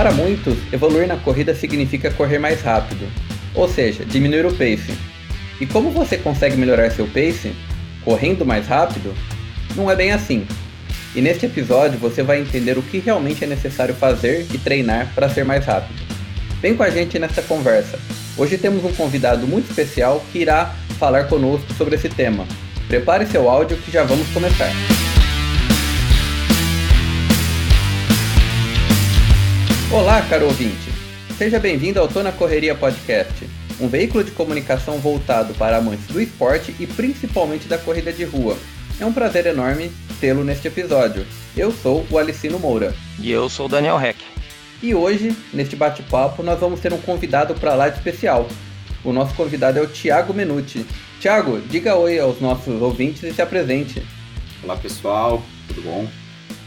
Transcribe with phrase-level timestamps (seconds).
[0.00, 3.06] Para muitos, evoluir na corrida significa correr mais rápido,
[3.54, 4.94] ou seja, diminuir o pace.
[5.60, 7.52] E como você consegue melhorar seu pace?
[8.02, 9.14] Correndo mais rápido?
[9.76, 10.46] Não é bem assim.
[11.14, 15.28] E neste episódio você vai entender o que realmente é necessário fazer e treinar para
[15.28, 16.00] ser mais rápido.
[16.62, 17.98] Vem com a gente nessa conversa.
[18.38, 22.46] Hoje temos um convidado muito especial que irá falar conosco sobre esse tema.
[22.88, 24.72] Prepare seu áudio que já vamos começar.
[29.92, 30.88] Olá, caro ouvinte.
[31.36, 33.44] Seja bem-vindo ao Tô na Correria Podcast,
[33.80, 38.56] um veículo de comunicação voltado para amantes do esporte e principalmente da corrida de rua.
[39.00, 39.90] É um prazer enorme
[40.20, 41.26] tê-lo neste episódio.
[41.56, 42.94] Eu sou o Alicino Moura.
[43.18, 44.20] E eu sou o Daniel Heck.
[44.80, 48.48] E hoje, neste bate-papo, nós vamos ter um convidado para lá de especial.
[49.02, 50.86] O nosso convidado é o Thiago Menuti.
[51.20, 54.06] Thiago, diga oi aos nossos ouvintes e se apresente.
[54.62, 56.06] Olá pessoal, tudo bom?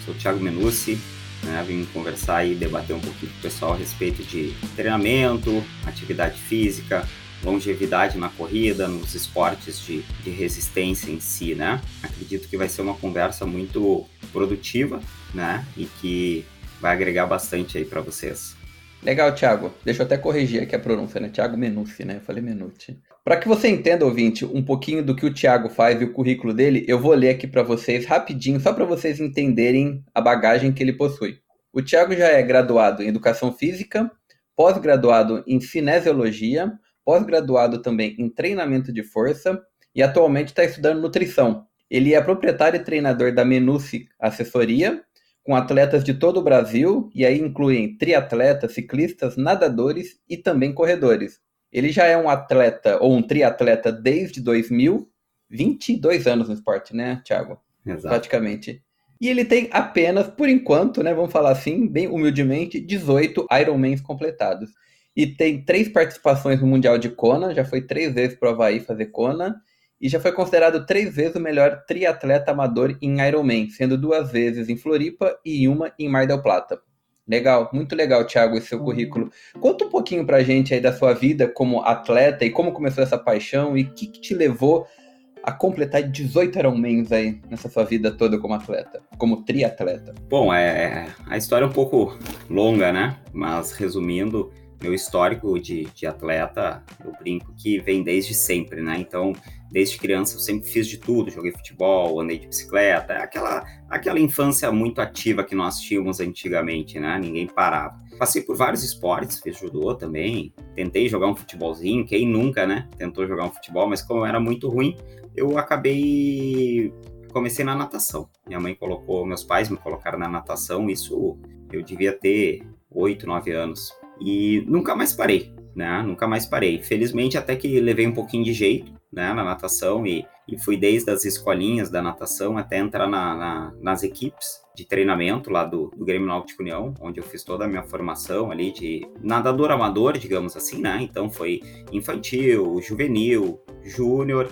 [0.03, 0.99] Sou o Thiago Menucci,
[1.43, 1.63] né?
[1.67, 7.07] Vim conversar e debater um pouquinho com o pessoal a respeito de treinamento, atividade física,
[7.43, 11.81] longevidade na corrida, nos esportes de, de resistência em si, né?
[12.01, 15.01] Acredito que vai ser uma conversa muito produtiva,
[15.33, 15.65] né?
[15.75, 16.45] E que
[16.79, 18.55] vai agregar bastante aí para vocês.
[19.01, 19.73] Legal, Thiago.
[19.83, 21.29] Deixa eu até corrigir aqui a pronúncia, né?
[21.29, 22.17] Thiago Menucci, né?
[22.17, 22.97] Eu falei Menucci.
[23.23, 26.53] Para que você entenda, ouvinte, um pouquinho do que o Thiago faz e o currículo
[26.53, 30.83] dele, eu vou ler aqui para vocês rapidinho, só para vocês entenderem a bagagem que
[30.83, 31.39] ele possui.
[31.71, 34.11] O Thiago já é graduado em Educação Física,
[34.57, 36.73] pós-graduado em Cinesiologia,
[37.05, 39.57] pós-graduado também em Treinamento de Força
[39.95, 41.65] e atualmente está estudando Nutrição.
[41.89, 45.01] Ele é proprietário e treinador da Menucci Assessoria,
[45.43, 51.42] com atletas de todo o Brasil, e aí incluem triatletas, ciclistas, nadadores e também corredores.
[51.73, 55.09] Ele já é um atleta ou um triatleta desde 2000,
[55.49, 57.59] 22 anos no esporte, né, Thiago?
[57.85, 58.09] Exato.
[58.09, 58.81] Praticamente.
[59.19, 64.69] E ele tem apenas, por enquanto, né, vamos falar assim, bem humildemente, 18 Ironmans completados.
[65.15, 68.79] E tem três participações no Mundial de Kona, já foi três vezes para o Havaí
[68.79, 69.55] fazer Kona,
[69.99, 74.69] e já foi considerado três vezes o melhor triatleta amador em Ironman, sendo duas vezes
[74.69, 76.79] em Floripa e uma em Mar del Plata.
[77.27, 78.85] Legal, muito legal, Thiago, esse seu uhum.
[78.85, 79.31] currículo.
[79.59, 83.17] Conta um pouquinho pra gente aí da sua vida como atleta e como começou essa
[83.17, 84.85] paixão e o que, que, te levou
[85.41, 90.13] a completar 18 Ironmans aí nessa sua vida toda como atleta, como triatleta.
[90.29, 92.17] Bom, é, a história é um pouco
[92.49, 93.17] longa, né?
[93.31, 94.51] Mas resumindo,
[94.81, 98.97] meu histórico de, de atleta, eu brinco que vem desde sempre, né?
[98.99, 99.33] Então,
[99.73, 104.71] desde criança eu sempre fiz de tudo, joguei futebol, andei de bicicleta, aquela, aquela infância
[104.71, 107.17] muito ativa que nós tínhamos antigamente, né?
[107.19, 107.99] Ninguém parava.
[108.19, 112.87] Passei por vários esportes, fiz judô também, tentei jogar um futebolzinho, quem nunca, né?
[112.95, 114.95] Tentou jogar um futebol, mas como era muito ruim,
[115.35, 116.93] eu acabei
[117.33, 118.29] comecei na natação.
[118.45, 121.35] Minha mãe colocou, meus pais me colocaram na natação, isso
[121.71, 123.91] eu devia ter 8, 9 anos.
[124.21, 126.03] E nunca mais parei, né?
[126.03, 126.79] Nunca mais parei.
[126.83, 131.11] Felizmente até que levei um pouquinho de jeito, né, na natação e, e fui desde
[131.11, 136.03] as escolinhas da natação até entrar na, na, nas equipes de treinamento lá do, do
[136.03, 140.57] Grêmio Náutico União, onde eu fiz toda a minha formação ali de nadador amador, digamos
[140.57, 140.97] assim, né?
[141.01, 144.49] Então foi infantil, juvenil, júnior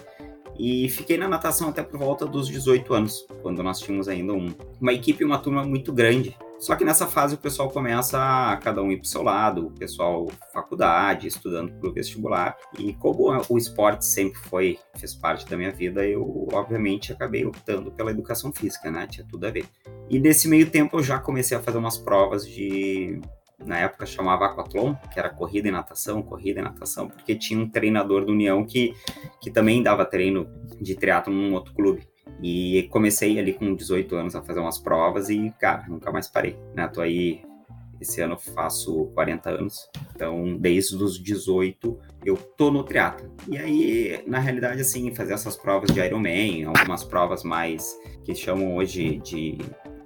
[0.60, 4.54] e fiquei na natação até por volta dos 18 anos, quando nós tínhamos ainda um,
[4.80, 8.20] uma equipe uma turma muito grande só que nessa fase o pessoal começa
[8.52, 12.56] a cada um ir para o seu lado, o pessoal faculdade, estudando para o vestibular.
[12.78, 17.92] E como o esporte sempre foi, fez parte da minha vida, eu obviamente acabei optando
[17.92, 19.08] pela educação física, né?
[19.08, 19.66] Tinha tudo a ver.
[20.08, 23.20] E nesse meio tempo eu já comecei a fazer umas provas de
[23.66, 27.70] na época chamava Aquathlon, que era corrida e natação, corrida e natação, porque tinha um
[27.70, 28.94] treinador do União que,
[29.42, 30.48] que também dava treino
[30.80, 32.08] de triatlo num outro clube.
[32.42, 36.58] E comecei ali com 18 anos a fazer umas provas e, cara, nunca mais parei,
[36.76, 36.88] né?
[36.88, 37.42] Tô aí,
[38.00, 43.32] esse ano faço 40 anos, então desde os 18 eu tô no triatlo.
[43.48, 48.76] E aí, na realidade, assim, fazer essas provas de Ironman, algumas provas mais que chamam
[48.76, 49.58] hoje de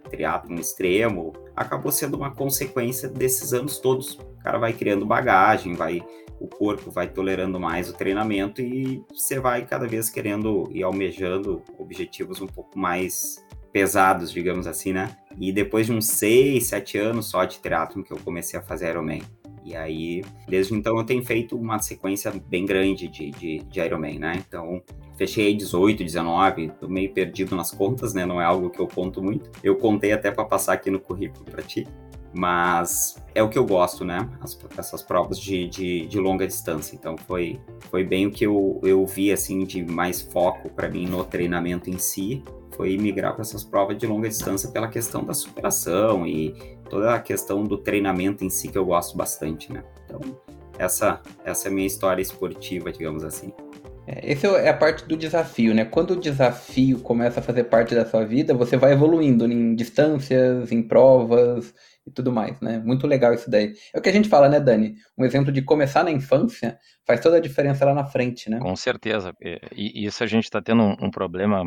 [0.09, 4.13] triatlo extremo, acabou sendo uma consequência desses anos todos.
[4.13, 6.05] O cara vai criando bagagem, vai
[6.45, 11.61] o corpo vai tolerando mais o treinamento e você vai cada vez querendo e almejando
[11.77, 13.43] objetivos um pouco mais
[13.73, 15.17] pesados, digamos assim, né?
[15.37, 18.89] E depois de uns seis, sete anos só de triatlon que eu comecei a fazer
[18.89, 19.21] Ironman.
[19.65, 24.19] E aí, desde então, eu tenho feito uma sequência bem grande de, de, de Ironman,
[24.19, 24.43] né?
[24.47, 24.81] Então,
[25.17, 28.25] fechei 18, 19, tô meio perdido nas contas, né?
[28.25, 29.49] Não é algo que eu conto muito.
[29.63, 31.87] Eu contei até para passar aqui no currículo para ti
[32.35, 34.29] mas é o que eu gosto, né?
[34.41, 36.95] As, essas provas de, de, de, longa distância.
[36.95, 37.59] Então foi,
[37.89, 41.89] foi bem o que eu, eu vi assim de mais foco para mim no treinamento
[41.89, 42.43] em si,
[42.75, 47.19] foi migrar para essas provas de longa distância pela questão da superação e, toda a
[47.19, 49.83] questão do treinamento em si que eu gosto bastante, né?
[50.05, 50.21] Então,
[50.77, 53.51] essa, essa é a minha história esportiva, digamos assim.
[54.07, 55.85] É, esse é a parte do desafio, né?
[55.85, 60.71] Quando o desafio começa a fazer parte da sua vida, você vai evoluindo em distâncias,
[60.71, 61.73] em provas
[62.05, 62.79] e tudo mais, né?
[62.79, 63.73] Muito legal isso daí.
[63.93, 64.95] É o que a gente fala, né, Dani?
[65.17, 68.59] Um exemplo de começar na infância faz toda a diferença lá na frente, né?
[68.59, 69.33] Com certeza.
[69.75, 71.63] E isso a gente está tendo um, um problema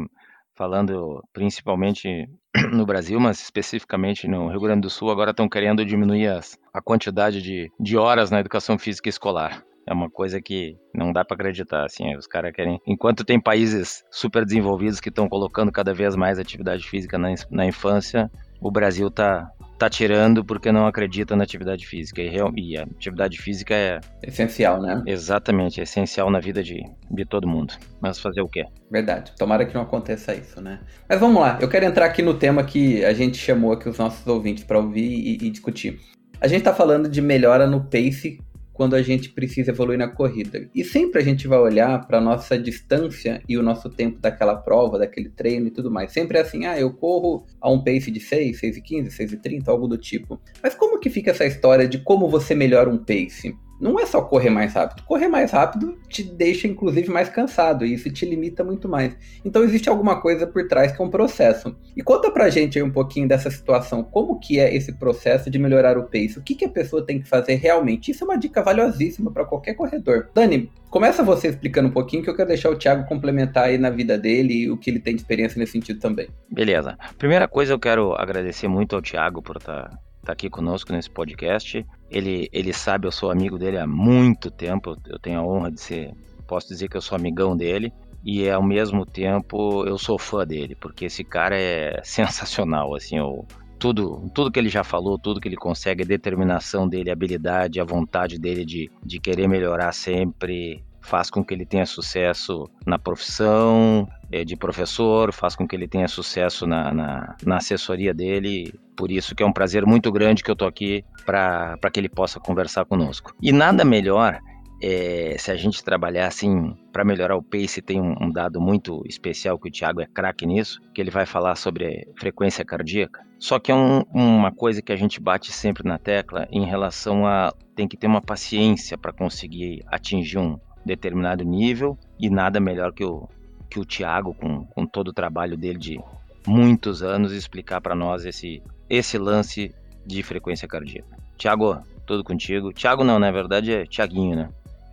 [0.58, 2.28] falando principalmente
[2.72, 6.82] no Brasil, mas especificamente no Rio Grande do Sul, agora estão querendo diminuir as, a
[6.82, 9.64] quantidade de, de horas na educação física escolar.
[9.88, 12.78] É uma coisa que não dá para acreditar, assim, os caras querem...
[12.86, 17.64] Enquanto tem países super desenvolvidos que estão colocando cada vez mais atividade física na, na
[17.64, 18.30] infância,
[18.60, 22.20] o Brasil tá, tá tirando porque não acredita na atividade física.
[22.20, 23.98] E, e a atividade física é.
[24.22, 25.02] Essencial, né?
[25.06, 27.72] Exatamente, é essencial na vida de, de todo mundo.
[27.98, 28.66] Mas fazer o quê?
[28.90, 29.32] Verdade.
[29.38, 30.80] Tomara que não aconteça isso, né?
[31.08, 33.96] Mas vamos lá, eu quero entrar aqui no tema que a gente chamou aqui os
[33.96, 35.98] nossos ouvintes para ouvir e, e discutir.
[36.40, 38.38] A gente está falando de melhora no pace
[38.78, 40.70] quando a gente precisa evoluir na corrida.
[40.72, 44.54] E sempre a gente vai olhar para a nossa distância e o nosso tempo daquela
[44.54, 46.12] prova, daquele treino e tudo mais.
[46.12, 49.32] Sempre é assim, ah, eu corro a um pace de 6, 6 e 15, 6
[49.32, 50.40] e 30, algo do tipo.
[50.62, 53.52] Mas como que fica essa história de como você melhora um pace?
[53.80, 55.02] Não é só correr mais rápido.
[55.04, 59.16] Correr mais rápido te deixa, inclusive, mais cansado e isso te limita muito mais.
[59.44, 61.76] Então existe alguma coisa por trás que é um processo.
[61.96, 64.02] E conta pra gente aí um pouquinho dessa situação.
[64.02, 66.38] Como que é esse processo de melhorar o pace?
[66.38, 68.10] O que, que a pessoa tem que fazer realmente?
[68.10, 70.28] Isso é uma dica valiosíssima para qualquer corredor.
[70.34, 73.90] Dani, começa você explicando um pouquinho que eu quero deixar o Thiago complementar aí na
[73.90, 76.28] vida dele e o que ele tem de experiência nesse sentido também.
[76.50, 76.98] Beleza.
[77.16, 79.98] Primeira coisa, eu quero agradecer muito ao Thiago por estar tá
[80.28, 81.86] está aqui conosco nesse podcast.
[82.10, 85.80] Ele, ele sabe, eu sou amigo dele há muito tempo, eu tenho a honra de
[85.80, 86.12] ser,
[86.46, 87.92] posso dizer que eu sou amigão dele.
[88.24, 93.46] E ao mesmo tempo eu sou fã dele, porque esse cara é sensacional, assim, eu,
[93.78, 97.80] tudo, tudo que ele já falou, tudo que ele consegue, a determinação dele, a habilidade,
[97.80, 102.98] a vontade dele de, de querer melhorar sempre, faz com que ele tenha sucesso na
[102.98, 108.74] profissão eh, de professor, faz com que ele tenha sucesso na, na, na assessoria dele.
[108.94, 112.08] Por isso que é um prazer muito grande que eu tô aqui para que ele
[112.08, 113.32] possa conversar conosco.
[113.42, 114.38] E nada melhor
[114.82, 119.02] é, se a gente trabalhar assim para melhorar o pace, tem um, um, dado muito
[119.06, 123.26] especial que o Thiago é craque nisso, que ele vai falar sobre frequência cardíaca.
[123.38, 127.26] Só que é um, uma coisa que a gente bate sempre na tecla em relação
[127.26, 132.92] a tem que ter uma paciência para conseguir atingir um, determinado nível e nada melhor
[132.92, 133.28] que o,
[133.68, 136.00] que o Thiago, com, com todo o trabalho dele de
[136.46, 139.74] muitos anos, explicar para nós esse, esse lance
[140.06, 141.16] de frequência cardíaca.
[141.36, 142.72] Thiago, tudo contigo.
[142.72, 144.48] Thiago não, na verdade é Thiaguinho, né?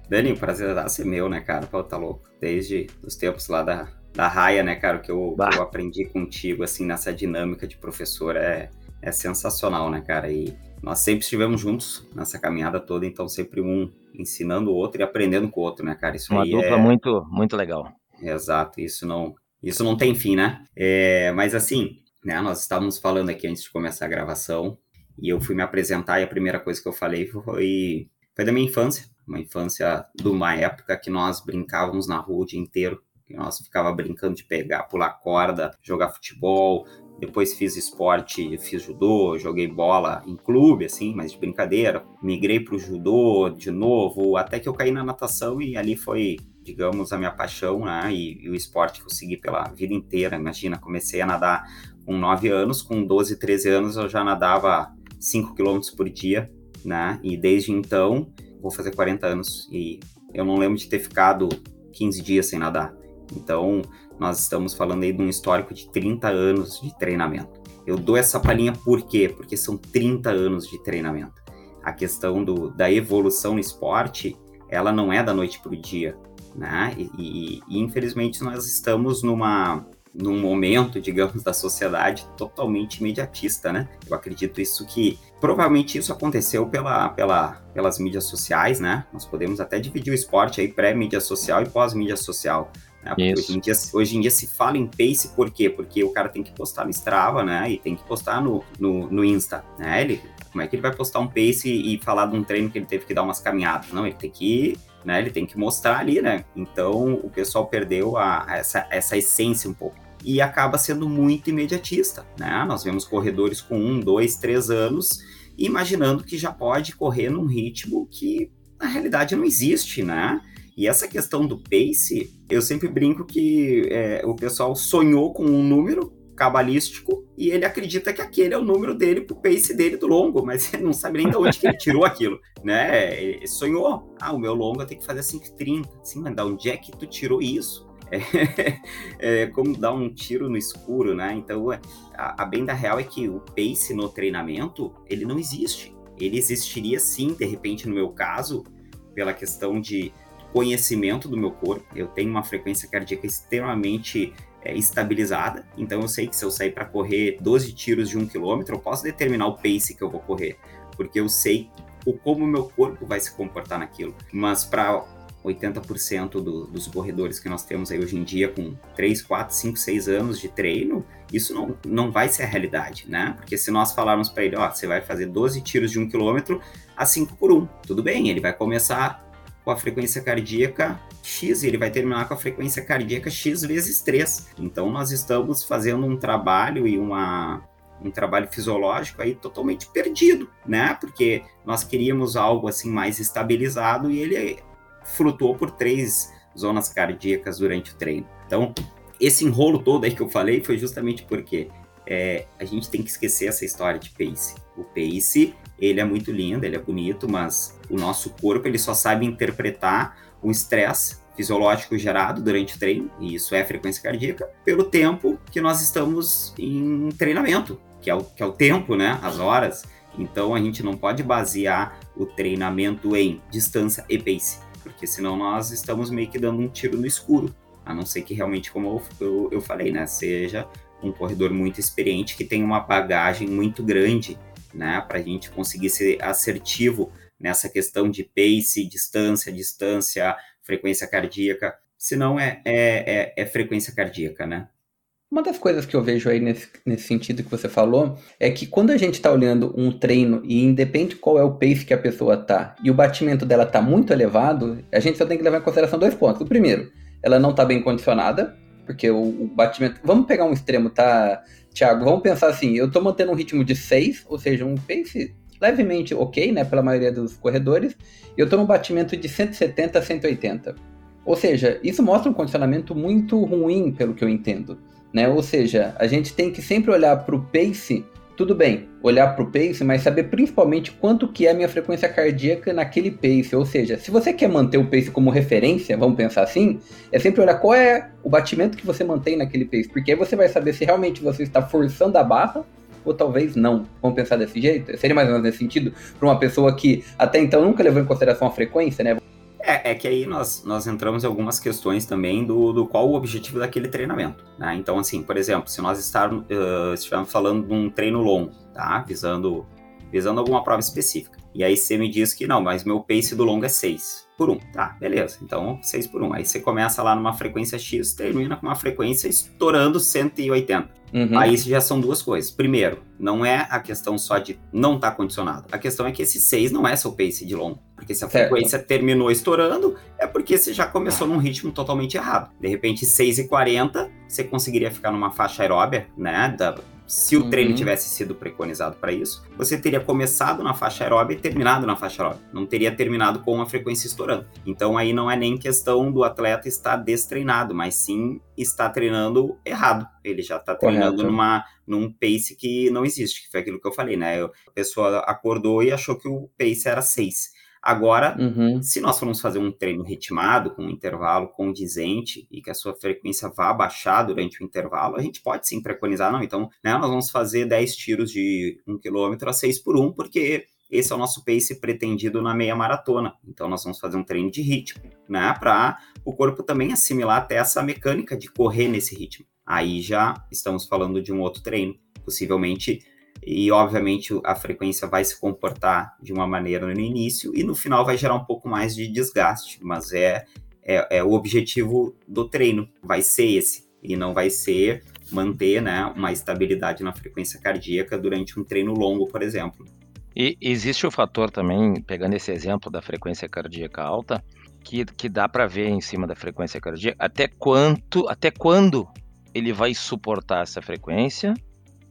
[0.10, 1.66] Dani, o prazer é ser meu, né, cara?
[1.66, 2.30] Pô, tá louco.
[2.40, 6.86] Desde os tempos lá da, da raia, né, cara, que eu, eu aprendi contigo, assim,
[6.86, 8.70] nessa dinâmica de professor é,
[9.02, 10.32] é sensacional, né, cara?
[10.32, 15.04] E nós sempre estivemos juntos nessa caminhada toda, então sempre um ensinando o outro e
[15.04, 16.16] aprendendo com o outro, né, cara?
[16.16, 16.78] Isso Uma dupla é...
[16.78, 17.92] muito, muito legal.
[18.22, 20.64] Exato, isso não, isso não tem fim, né?
[20.76, 24.78] É, mas assim, né, nós estávamos falando aqui antes de começar a gravação
[25.18, 28.52] e eu fui me apresentar e a primeira coisa que eu falei foi, foi da
[28.52, 33.02] minha infância, uma infância de uma época que nós brincávamos na rua o dia inteiro,
[33.26, 36.86] que nós ficava brincando de pegar, pular corda, jogar futebol,
[37.20, 42.06] depois fiz esporte, fiz judô, joguei bola em clube, assim, mas de brincadeira.
[42.22, 46.38] Migrei para o judô de novo, até que eu caí na natação e ali foi,
[46.62, 48.12] digamos, a minha paixão, né?
[48.12, 50.36] E, e o esporte que eu segui pela vida inteira.
[50.36, 51.64] Imagina, comecei a nadar
[52.06, 56.52] com 9 anos, com 12, 13 anos eu já nadava 5 km por dia,
[56.84, 57.20] né?
[57.24, 58.30] E desde então,
[58.62, 60.00] vou fazer 40 anos e
[60.34, 61.48] eu não lembro de ter ficado
[61.94, 62.94] 15 dias sem nadar.
[63.36, 63.82] Então,
[64.20, 67.62] nós estamos falando aí de um histórico de 30 anos de treinamento.
[67.86, 69.32] Eu dou essa palhinha por quê?
[69.36, 71.44] Porque são 30 anos de treinamento.
[71.84, 74.36] A questão do, da evolução no esporte,
[74.70, 76.18] ela não é da noite para o dia,
[76.56, 76.96] né?
[76.98, 79.86] E, e, infelizmente nós estamos numa
[80.18, 83.90] num momento, digamos, da sociedade totalmente imediatista, né?
[84.08, 89.06] Eu acredito isso que provavelmente isso aconteceu pela, pela, pelas mídias sociais, né?
[89.12, 92.72] Nós podemos até dividir o esporte aí pré-mídia social e pós-mídia social.
[93.06, 93.34] Né?
[93.38, 95.70] Hoje, em dia, hoje em dia se fala em pace por quê?
[95.70, 97.70] Porque o cara tem que postar no Strava, né?
[97.70, 100.02] E tem que postar no, no, no Insta, né?
[100.02, 100.22] Ele,
[100.52, 102.86] como é que ele vai postar um pace e, falar de um treino que ele
[102.86, 103.92] teve que dar umas caminhadas?
[103.92, 105.20] Não, ele tem que né?
[105.20, 106.46] Ele tem que mostrar ali, né?
[106.56, 109.96] Então o pessoal perdeu a, a essa, essa essência um pouco.
[110.24, 112.66] E acaba sendo muito imediatista, né?
[112.68, 115.20] Nós vemos corredores com um, dois, três anos,
[115.56, 120.42] imaginando que já pode correr num ritmo que na realidade não existe, né?
[120.78, 125.64] E essa questão do pace, eu sempre brinco que é, o pessoal sonhou com um
[125.64, 130.06] número cabalístico e ele acredita que aquele é o número dele pro pace dele do
[130.06, 133.22] longo, mas ele não sabe nem de onde que ele tirou aquilo, né?
[133.22, 135.88] Ele sonhou, ah, o meu longo tem que fazer 5,30.
[136.04, 137.86] Sim, mas da onde é que tu tirou isso?
[139.18, 141.34] É, é, como dar um tiro no escuro, né?
[141.34, 141.82] Então, é,
[142.14, 145.96] a, a bem da real é que o pace no treinamento, ele não existe.
[146.20, 148.64] Ele existiria sim, de repente, no meu caso,
[149.16, 150.14] pela questão de
[150.56, 151.86] conhecimento do meu corpo.
[151.94, 154.34] Eu tenho uma frequência cardíaca extremamente
[154.64, 158.26] é, estabilizada, então eu sei que se eu sair para correr 12 tiros de um
[158.26, 160.58] quilômetro, eu posso determinar o pace que eu vou correr,
[160.96, 161.70] porque eu sei
[162.06, 164.16] o como o meu corpo vai se comportar naquilo.
[164.32, 165.04] Mas para
[165.44, 169.78] 80% do, dos corredores que nós temos aí hoje em dia, com 3, 4, 5,
[169.78, 173.34] 6 anos de treino, isso não, não vai ser a realidade, né?
[173.36, 176.62] Porque se nós falarmos para ele, ó, você vai fazer 12 tiros de um quilômetro
[176.96, 179.26] a 5 por 1, tudo bem, ele vai começar
[179.66, 184.00] com a frequência cardíaca X e ele vai terminar com a frequência cardíaca X vezes
[184.02, 184.50] 3.
[184.60, 187.64] Então nós estamos fazendo um trabalho e uma,
[188.00, 190.96] um trabalho fisiológico aí totalmente perdido, né?
[191.02, 194.60] Porque nós queríamos algo assim mais estabilizado e ele
[195.04, 198.28] flutuou por três zonas cardíacas durante o treino.
[198.46, 198.72] Então,
[199.20, 201.70] esse enrolo todo aí que eu falei foi justamente porque
[202.06, 204.56] é, a gente tem que esquecer essa história de pace.
[204.78, 208.94] O pace ele é muito lindo, ele é bonito, mas o nosso corpo ele só
[208.94, 214.86] sabe interpretar o estresse fisiológico gerado durante o treino, e isso é frequência cardíaca, pelo
[214.86, 219.20] tempo que nós estamos em treinamento, que é o, que é o tempo, né?
[219.22, 219.84] As horas.
[220.18, 225.72] Então a gente não pode basear o treinamento em distância e pace, porque senão nós
[225.72, 227.54] estamos meio que dando um tiro no escuro.
[227.86, 230.08] A não ser que realmente, como eu, eu, eu falei, né?
[230.08, 230.68] Seja
[231.04, 234.40] um corredor muito experiente que tem uma bagagem muito grande
[234.76, 241.76] né, para a gente conseguir ser assertivo nessa questão de pace, distância, distância, frequência cardíaca.
[241.98, 244.68] Se não, é, é, é, é frequência cardíaca, né?
[245.32, 248.68] Uma das coisas que eu vejo aí nesse, nesse sentido que você falou é que
[248.68, 251.98] quando a gente está olhando um treino e independe qual é o pace que a
[251.98, 255.58] pessoa tá e o batimento dela tá muito elevado, a gente só tem que levar
[255.58, 256.42] em consideração dois pontos.
[256.42, 256.92] O primeiro,
[257.24, 258.56] ela não tá bem condicionada,
[258.86, 260.00] porque o, o batimento.
[260.04, 261.44] Vamos pegar um extremo, tá?
[261.76, 265.36] Thiago, vamos pensar assim, eu estou mantendo um ritmo de 6, ou seja, um pace
[265.62, 267.98] levemente ok, né, pela maioria dos corredores,
[268.38, 270.74] e eu estou num batimento de 170 a 180.
[271.26, 274.80] Ou seja, isso mostra um condicionamento muito ruim, pelo que eu entendo.
[275.14, 275.28] Né?
[275.28, 278.06] Ou seja, a gente tem que sempre olhar para o pace
[278.36, 282.10] tudo bem, olhar para o pace, mas saber principalmente quanto que é a minha frequência
[282.10, 283.56] cardíaca naquele pace.
[283.56, 286.80] Ou seja, se você quer manter o pace como referência, vamos pensar assim,
[287.12, 290.36] é sempre olhar qual é o batimento que você mantém naquele pace, porque aí você
[290.36, 292.66] vai saber se realmente você está forçando a barra
[293.06, 293.86] ou talvez não.
[294.02, 294.98] Vamos pensar desse jeito?
[294.98, 298.06] Seria mais ou menos nesse sentido para uma pessoa que até então nunca levou em
[298.06, 299.18] consideração a frequência, né?
[299.68, 303.16] É, é, que aí nós, nós entramos em algumas questões também do, do qual o
[303.16, 304.46] objetivo daquele treinamento.
[304.60, 304.76] Né?
[304.76, 309.00] Então, assim, por exemplo, se nós estar, uh, estivermos falando de um treino longo, tá?
[309.08, 309.66] Visando,
[310.12, 311.40] visando alguma prova específica.
[311.54, 314.50] E aí você me diz que não, mas meu pace do longo é 6 por
[314.50, 314.60] 1.
[314.74, 315.38] Tá, beleza.
[315.42, 316.34] Então 6 por 1.
[316.34, 320.96] Aí você começa lá numa frequência X, termina com uma frequência estourando 180.
[321.14, 321.40] Uhum.
[321.40, 322.52] Aí já são duas coisas.
[322.52, 325.66] Primeiro, não é a questão só de não estar tá condicionado.
[325.72, 327.80] A questão é que esse 6 não é seu pace de longo.
[327.96, 328.50] Porque se a certo.
[328.50, 332.52] frequência terminou estourando, é porque você já começou num ritmo totalmente errado.
[332.60, 336.54] De repente, 6 e 40, você conseguiria ficar numa faixa aeróbia, né?
[336.58, 336.76] Da,
[337.08, 337.50] se o uhum.
[337.50, 341.96] treino tivesse sido preconizado para isso, você teria começado na faixa aeróbica e terminado na
[341.96, 342.50] faixa aeróbica.
[342.52, 344.48] Não teria terminado com uma frequência estourando.
[344.66, 350.08] Então aí não é nem questão do atleta estar destreinado, mas sim está treinando errado.
[350.24, 353.94] Ele já está treinando numa, num pace que não existe, que foi aquilo que eu
[353.94, 354.44] falei, né?
[354.44, 357.55] A pessoa acordou e achou que o pace era 6.
[357.86, 358.82] Agora, uhum.
[358.82, 362.96] se nós formos fazer um treino ritmado, com um intervalo condizente e que a sua
[362.96, 367.08] frequência vá baixar durante o intervalo, a gente pode sim preconizar, não, então, né, nós
[367.12, 371.20] vamos fazer 10 tiros de 1 km a 6 por 1, porque esse é o
[371.20, 373.36] nosso pace pretendido na meia maratona.
[373.48, 377.58] Então, nós vamos fazer um treino de ritmo, né, para o corpo também assimilar até
[377.58, 379.46] essa mecânica de correr nesse ritmo.
[379.64, 383.06] Aí já estamos falando de um outro treino, possivelmente
[383.46, 388.04] e obviamente a frequência vai se comportar de uma maneira no início e no final
[388.04, 390.46] vai gerar um pouco mais de desgaste, mas é,
[390.84, 396.06] é, é o objetivo do treino, vai ser esse, e não vai ser manter né,
[396.16, 399.86] uma estabilidade na frequência cardíaca durante um treino longo, por exemplo.
[400.36, 404.44] E existe o fator também, pegando esse exemplo da frequência cardíaca alta,
[404.84, 409.08] que, que dá para ver em cima da frequência cardíaca até quanto, até quando
[409.54, 411.54] ele vai suportar essa frequência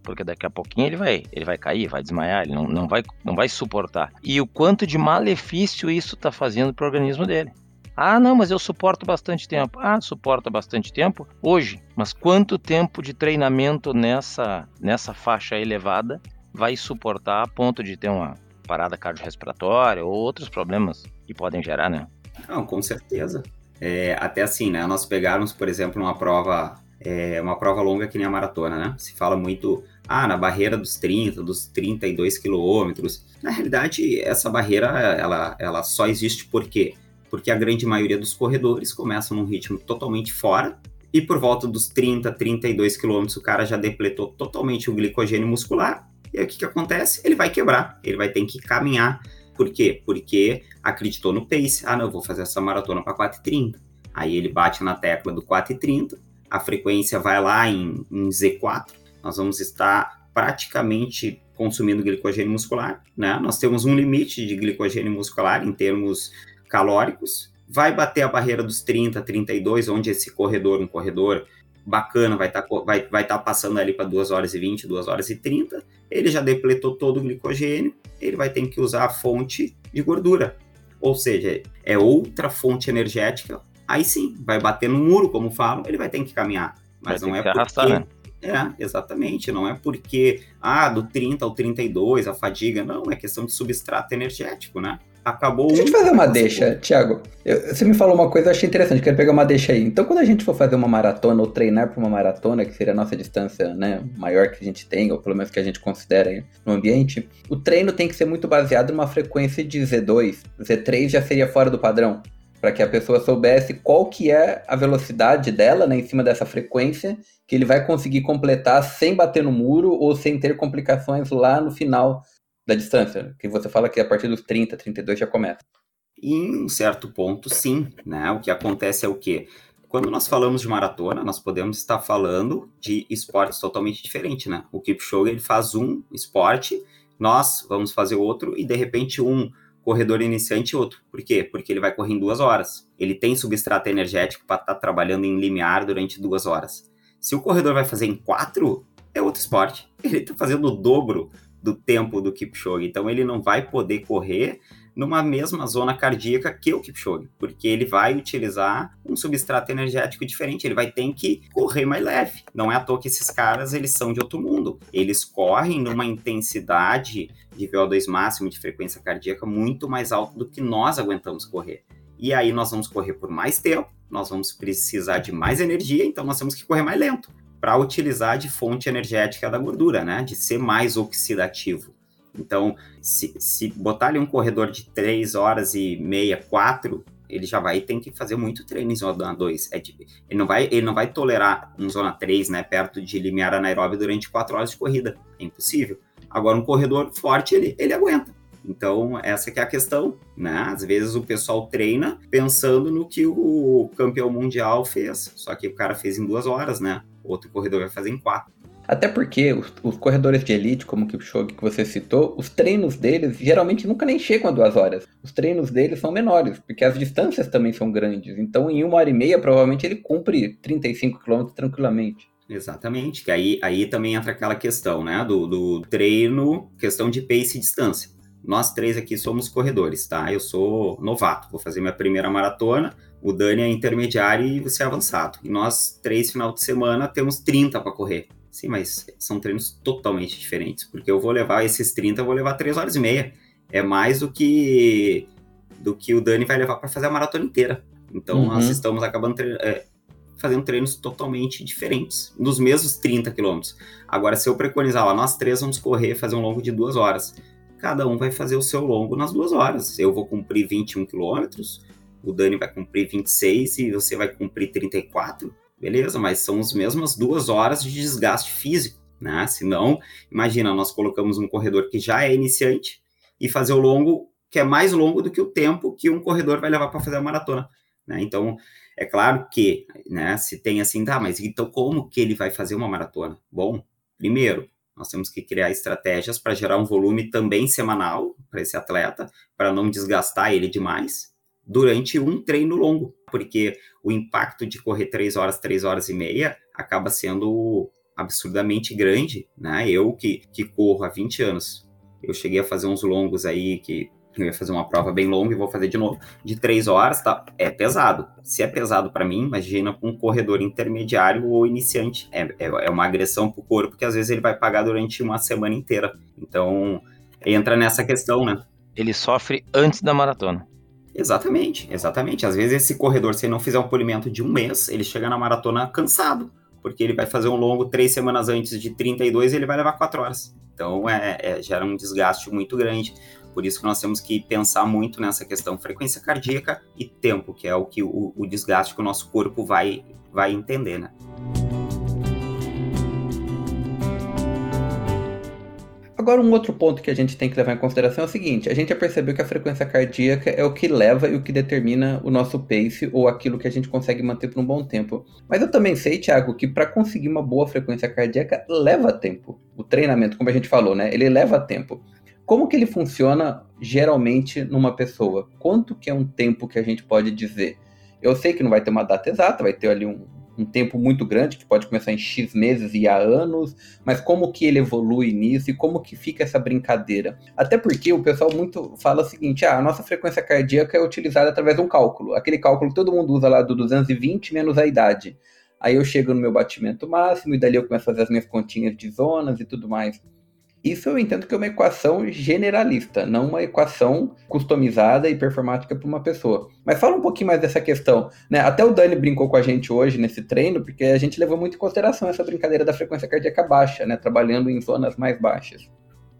[0.05, 3.03] porque daqui a pouquinho ele vai, ele vai cair, vai desmaiar, ele não, não, vai,
[3.25, 4.13] não vai suportar.
[4.23, 7.51] E o quanto de malefício isso está fazendo para o organismo dele.
[7.97, 9.79] Ah, não, mas eu suporto bastante tempo.
[9.81, 11.81] Ah, suporta bastante tempo hoje.
[11.95, 16.21] Mas quanto tempo de treinamento nessa, nessa faixa elevada
[16.53, 18.35] vai suportar a ponto de ter uma
[18.67, 22.07] parada cardiorrespiratória ou outros problemas que podem gerar, né?
[22.49, 23.43] Não, com certeza.
[23.81, 24.87] É, até assim, né?
[24.87, 28.95] Nós pegarmos, por exemplo, uma prova, é, uma prova longa que nem a maratona, né?
[28.99, 33.25] Se fala muito, ah, na barreira dos 30, dos 32 quilômetros.
[33.43, 36.95] Na realidade, essa barreira, ela, ela só existe por quê?
[37.31, 40.79] Porque a grande maioria dos corredores começam num ritmo totalmente fora
[41.13, 46.09] e por volta dos 30, 32 quilômetros o cara já depletou totalmente o glicogênio muscular.
[46.33, 47.21] E aí o que, que acontece?
[47.25, 49.21] Ele vai quebrar, ele vai ter que caminhar
[49.57, 50.03] por quê?
[50.05, 51.85] Porque acreditou no pace.
[51.87, 53.77] Ah, não, vou fazer essa maratona para 4,30.
[54.13, 56.17] Aí ele bate na tecla do 4,30,
[56.49, 59.04] a frequência vai lá em, em Z4.
[59.25, 63.38] Nós vamos estar praticamente consumindo glicogênio muscular, né?
[63.40, 66.31] Nós temos um limite de glicogênio muscular em termos
[66.69, 67.52] calóricos.
[67.66, 71.47] Vai bater a barreira dos 30, 32, onde esse corredor, um corredor
[71.87, 75.09] bacana, vai estar tá, vai, vai tá passando ali para 2 horas e 20, 2
[75.09, 75.83] horas e 30.
[76.11, 80.57] Ele já depletou todo o glicogênio, ele vai ter que usar a fonte de gordura.
[81.00, 83.61] Ou seja, é outra fonte energética.
[83.87, 86.75] Aí sim, vai bater no muro, como falam, ele vai ter que caminhar.
[87.00, 87.59] Mas vai não é porque...
[87.59, 88.07] Arrastar, né?
[88.51, 89.51] É, exatamente.
[89.51, 92.85] Não é porque, ah, do 30 ao 32, a fadiga.
[92.85, 94.99] Não, é questão de substrato energético, né?
[95.25, 95.69] acabou.
[95.69, 97.23] Deixa eu te fazer uma deixa, Thiago.
[97.45, 99.83] Eu, você me falou uma coisa, eu achei interessante, quero pegar uma deixa aí.
[99.83, 102.93] Então, quando a gente for fazer uma maratona ou treinar para uma maratona, que seria
[102.93, 105.81] a nossa distância né, maior que a gente tem, ou pelo menos que a gente
[105.81, 110.37] considera no ambiente, o treino tem que ser muito baseado numa frequência de Z2.
[110.61, 112.23] Z3 já seria fora do padrão.
[112.64, 116.47] Para que a pessoa soubesse qual que é a velocidade dela né, em cima dessa
[116.47, 121.61] frequência que ele vai conseguir completar sem bater no muro ou sem ter complicações lá
[121.61, 122.23] no final
[122.66, 125.59] da distância, que você fala que a partir dos 30, 32 já começa.
[126.23, 128.30] Em um certo ponto, sim, né?
[128.30, 129.46] O que acontece é o quê?
[129.87, 134.64] Quando nós falamos de maratona, nós podemos estar falando de esportes totalmente diferentes, né?
[134.72, 136.83] O Kipchoge, ele faz um esporte,
[137.18, 139.50] nós vamos fazer outro, e de repente um
[139.85, 141.01] corredor iniciante e outro.
[141.11, 141.44] Por quê?
[141.44, 142.88] Porque ele vai correr em duas horas.
[142.99, 146.90] Ele tem substrato energético para estar tá trabalhando em limiar durante duas horas.
[147.20, 149.88] Se o corredor vai fazer em quatro, é outro esporte.
[150.03, 151.31] Ele está fazendo o dobro
[151.62, 152.87] do tempo do Kipchoge.
[152.87, 154.61] Então ele não vai poder correr
[154.94, 160.66] numa mesma zona cardíaca que o Kipchoge, porque ele vai utilizar um substrato energético diferente,
[160.66, 162.44] ele vai ter que correr mais leve.
[162.54, 164.78] Não é à toa que esses caras, eles são de outro mundo.
[164.92, 170.61] Eles correm numa intensidade de VO2 máximo de frequência cardíaca muito mais alta do que
[170.61, 171.85] nós aguentamos correr.
[172.18, 176.24] E aí nós vamos correr por mais tempo, nós vamos precisar de mais energia, então
[176.24, 177.30] nós temos que correr mais lento
[177.61, 180.22] para utilizar de fonte energética da gordura, né?
[180.22, 181.93] De ser mais oxidativo.
[182.38, 187.61] Então, se, se botar ali um corredor de 3 horas e meia, 4, ele já
[187.61, 189.73] vai ter que fazer muito treino em zona 2.
[189.73, 193.55] É ele, não vai, ele não vai tolerar um zona 3, né, perto de limiar
[193.55, 195.16] anaeróbio durante 4 horas de corrida.
[195.38, 195.99] É impossível.
[196.29, 198.35] Agora, um corredor forte, ele, ele aguenta.
[198.66, 200.57] Então, essa é a questão, né?
[200.68, 205.75] Às vezes o pessoal treina pensando no que o campeão mundial fez, só que o
[205.75, 207.03] cara fez em duas horas, né?
[207.25, 208.53] outro corredor vai fazer em quatro.
[208.87, 212.97] Até porque os, os, corredores de elite, como o Kipchoge que você citou, os treinos
[212.97, 215.07] deles geralmente nunca nem chegam a duas horas.
[215.23, 218.38] Os treinos deles são menores, porque as distâncias também são grandes.
[218.38, 222.29] Então, em uma hora e meia, provavelmente ele cumpre 35 quilômetros tranquilamente.
[222.49, 227.57] Exatamente, que aí, aí também entra aquela questão, né, do, do treino, questão de pace
[227.57, 228.11] e distância.
[228.44, 230.31] Nós três aqui somos corredores, tá?
[230.31, 234.87] Eu sou novato, vou fazer minha primeira maratona, o Dani é intermediário e você é
[234.87, 235.38] avançado.
[235.42, 238.29] E nós, três final de semana, temos 30 para correr.
[238.55, 242.55] Sim, mas são treinos totalmente diferentes, porque eu vou levar esses 30, eu vou levar
[242.55, 243.35] 3 horas e meia.
[243.69, 245.27] É mais do que
[245.81, 247.85] do que o Dani vai levar para fazer a maratona inteira.
[248.14, 248.47] Então uhum.
[248.47, 249.87] nós estamos acabando é,
[250.37, 253.77] fazendo treinos totalmente diferentes, nos mesmos 30 quilômetros.
[254.07, 257.35] Agora, se eu preconizar lá, nós três vamos correr, fazer um longo de duas horas.
[257.81, 259.99] Cada um vai fazer o seu longo nas duas horas.
[259.99, 261.85] Eu vou cumprir 21 quilômetros,
[262.23, 265.53] o Dani vai cumprir 26 e você vai cumprir 34,
[265.85, 269.47] beleza, mas são as mesmas duas horas de desgaste físico, né?
[269.47, 270.01] Senão,
[270.33, 273.03] imagina, nós colocamos um corredor que já é iniciante
[273.38, 276.59] e fazer o longo que é mais longo do que o tempo que um corredor
[276.59, 277.68] vai levar para fazer a maratona,
[278.07, 278.23] né?
[278.23, 278.57] Então,
[278.97, 282.75] é claro que, né, se tem assim, tá, mas então como que ele vai fazer
[282.75, 283.37] uma maratona?
[283.53, 283.85] Bom,
[284.16, 284.66] primeiro,
[284.97, 289.70] nós temos que criar estratégias para gerar um volume também semanal para esse atleta, para
[289.70, 291.35] não desgastar ele demais,
[291.66, 296.57] durante um treino longo, porque o impacto de correr três horas, três horas e meia
[296.73, 299.90] acaba sendo absurdamente grande, né?
[299.90, 301.85] Eu que, que corro há 20 anos,
[302.23, 305.53] eu cheguei a fazer uns longos aí que eu ia fazer uma prova bem longa
[305.53, 307.44] e vou fazer de novo, de três horas, tá?
[307.59, 308.29] É pesado.
[308.44, 312.29] Se é pesado para mim, imagina com um corredor intermediário ou iniciante.
[312.31, 315.38] É, é, é uma agressão pro corpo que às vezes ele vai pagar durante uma
[315.38, 316.16] semana inteira.
[316.38, 317.03] Então,
[317.44, 318.62] entra nessa questão, né?
[318.94, 320.68] Ele sofre antes da maratona.
[321.14, 322.44] Exatamente, exatamente.
[322.44, 325.29] Às vezes esse corredor, se ele não fizer um polimento de um mês, ele chega
[325.29, 326.50] na maratona cansado,
[326.83, 329.92] porque ele vai fazer um longo três semanas antes de 32 e ele vai levar
[329.92, 330.55] quatro horas.
[330.74, 333.14] Então, é, é, gera um desgaste muito grande.
[333.55, 337.68] Por isso que nós temos que pensar muito nessa questão frequência cardíaca e tempo, que
[337.68, 341.12] é o que o, o desgaste que o nosso corpo vai, vai entender, né?
[346.25, 348.71] Agora, um outro ponto que a gente tem que levar em consideração é o seguinte:
[348.71, 351.53] a gente já percebeu que a frequência cardíaca é o que leva e o que
[351.53, 355.27] determina o nosso pace ou aquilo que a gente consegue manter por um bom tempo.
[355.47, 359.61] Mas eu também sei, Thiago, que para conseguir uma boa frequência cardíaca leva tempo.
[359.77, 361.13] O treinamento, como a gente falou, né?
[361.13, 362.03] Ele leva tempo.
[362.47, 365.51] Como que ele funciona geralmente numa pessoa?
[365.59, 367.77] Quanto que é um tempo que a gente pode dizer?
[368.23, 370.25] Eu sei que não vai ter uma data exata, vai ter ali um,
[370.57, 374.53] um tempo muito grande, que pode começar em X meses e há anos, mas como
[374.53, 377.38] que ele evolui nisso e como que fica essa brincadeira?
[377.57, 381.51] Até porque o pessoal muito fala o seguinte, ah, a nossa frequência cardíaca é utilizada
[381.51, 384.87] através de um cálculo, aquele cálculo que todo mundo usa lá do 220 menos a
[384.87, 385.37] idade.
[385.81, 388.47] Aí eu chego no meu batimento máximo e dali eu começo a fazer as minhas
[388.47, 390.21] continhas de zonas e tudo mais.
[390.85, 396.07] Isso eu entendo que é uma equação generalista, não uma equação customizada e performática para
[396.07, 396.68] uma pessoa.
[396.85, 398.29] Mas fala um pouquinho mais dessa questão.
[398.51, 398.61] Né?
[398.61, 401.77] Até o Dani brincou com a gente hoje nesse treino, porque a gente levou muito
[401.77, 404.18] em consideração essa brincadeira da frequência cardíaca baixa, né?
[404.18, 405.90] trabalhando em zonas mais baixas.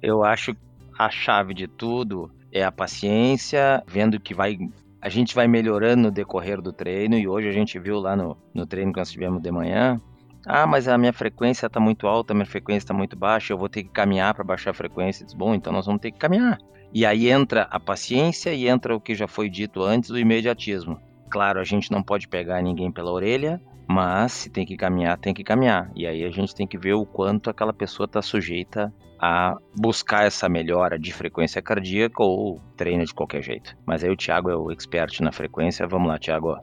[0.03, 0.55] Eu acho
[0.99, 4.59] a chave de tudo é a paciência, vendo que vai
[5.01, 8.39] a gente vai melhorando no decorrer do treino, e hoje a gente viu lá no,
[8.55, 10.01] no treino que nós tivemos de manhã,
[10.47, 13.59] ah, mas a minha frequência está muito alta, a minha frequência está muito baixa, eu
[13.59, 15.25] vou ter que caminhar para baixar a frequência.
[15.25, 16.59] Diz, bom, então nós vamos ter que caminhar.
[16.93, 21.01] E aí entra a paciência e entra o que já foi dito antes, o imediatismo.
[21.31, 25.35] Claro, a gente não pode pegar ninguém pela orelha, mas se tem que caminhar, tem
[25.35, 25.91] que caminhar.
[25.97, 30.27] E aí a gente tem que ver o quanto aquela pessoa está sujeita a buscar
[30.27, 33.77] essa melhora de frequência cardíaca ou treino de qualquer jeito.
[33.87, 35.87] Mas aí o Thiago é o expert na frequência.
[35.87, 36.59] Vamos lá, Thiago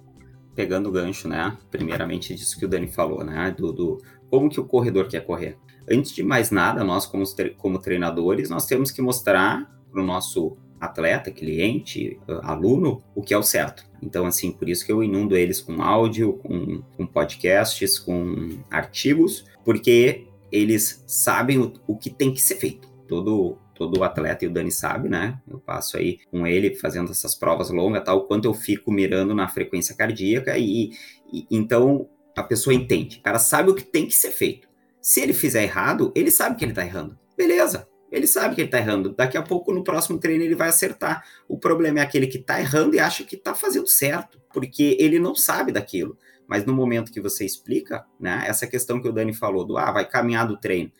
[0.55, 1.57] pegando o gancho, né?
[1.69, 3.53] Primeiramente disso que o Dani falou, né?
[3.57, 5.57] Do, do como que o corredor quer correr.
[5.89, 7.23] Antes de mais nada, nós como,
[7.57, 13.37] como treinadores, nós temos que mostrar para o nosso atleta, cliente, aluno, o que é
[13.37, 13.85] o certo.
[14.01, 19.45] Então, assim, por isso que eu inundo eles com áudio, com, com podcasts, com artigos,
[19.63, 22.89] porque eles sabem o, o que tem que ser feito.
[23.07, 25.39] Todo todo atleta, e o Dani sabe, né?
[25.49, 29.47] Eu passo aí com ele fazendo essas provas longas, tal, quanto eu fico mirando na
[29.47, 30.91] frequência cardíaca e,
[31.31, 33.17] e então a pessoa entende.
[33.17, 34.67] O cara sabe o que tem que ser feito.
[35.01, 37.17] Se ele fizer errado, ele sabe que ele tá errando.
[37.35, 39.15] Beleza, ele sabe que ele tá errando.
[39.15, 41.25] Daqui a pouco, no próximo treino, ele vai acertar.
[41.47, 45.17] O problema é aquele que tá errando e acha que tá fazendo certo, porque ele
[45.17, 46.17] não sabe daquilo.
[46.47, 49.91] Mas no momento que você explica, né, essa questão que o Dani falou do, ah,
[49.91, 50.91] vai caminhar do treino.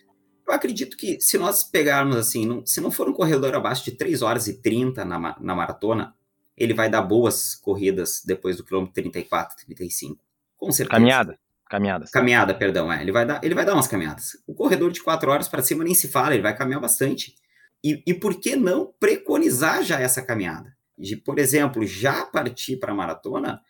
[0.52, 3.92] Eu acredito que se nós pegarmos assim, não, se não for um corredor abaixo de
[3.92, 6.14] 3 horas e 30 na, na maratona,
[6.58, 10.22] ele vai dar boas corridas depois do quilômetro 34, 35.
[10.58, 10.92] Com certeza.
[10.92, 11.40] Caminhada.
[11.70, 12.12] Caminhadas.
[12.12, 13.02] Caminhada, perdão, é.
[13.02, 14.38] Ele vai dar, ele vai dar umas caminhadas.
[14.46, 17.34] O corredor de 4 horas para cima nem se fala, ele vai caminhar bastante.
[17.82, 20.76] E, e por que não preconizar já essa caminhada?
[20.98, 23.62] De, por exemplo, já partir para a maratona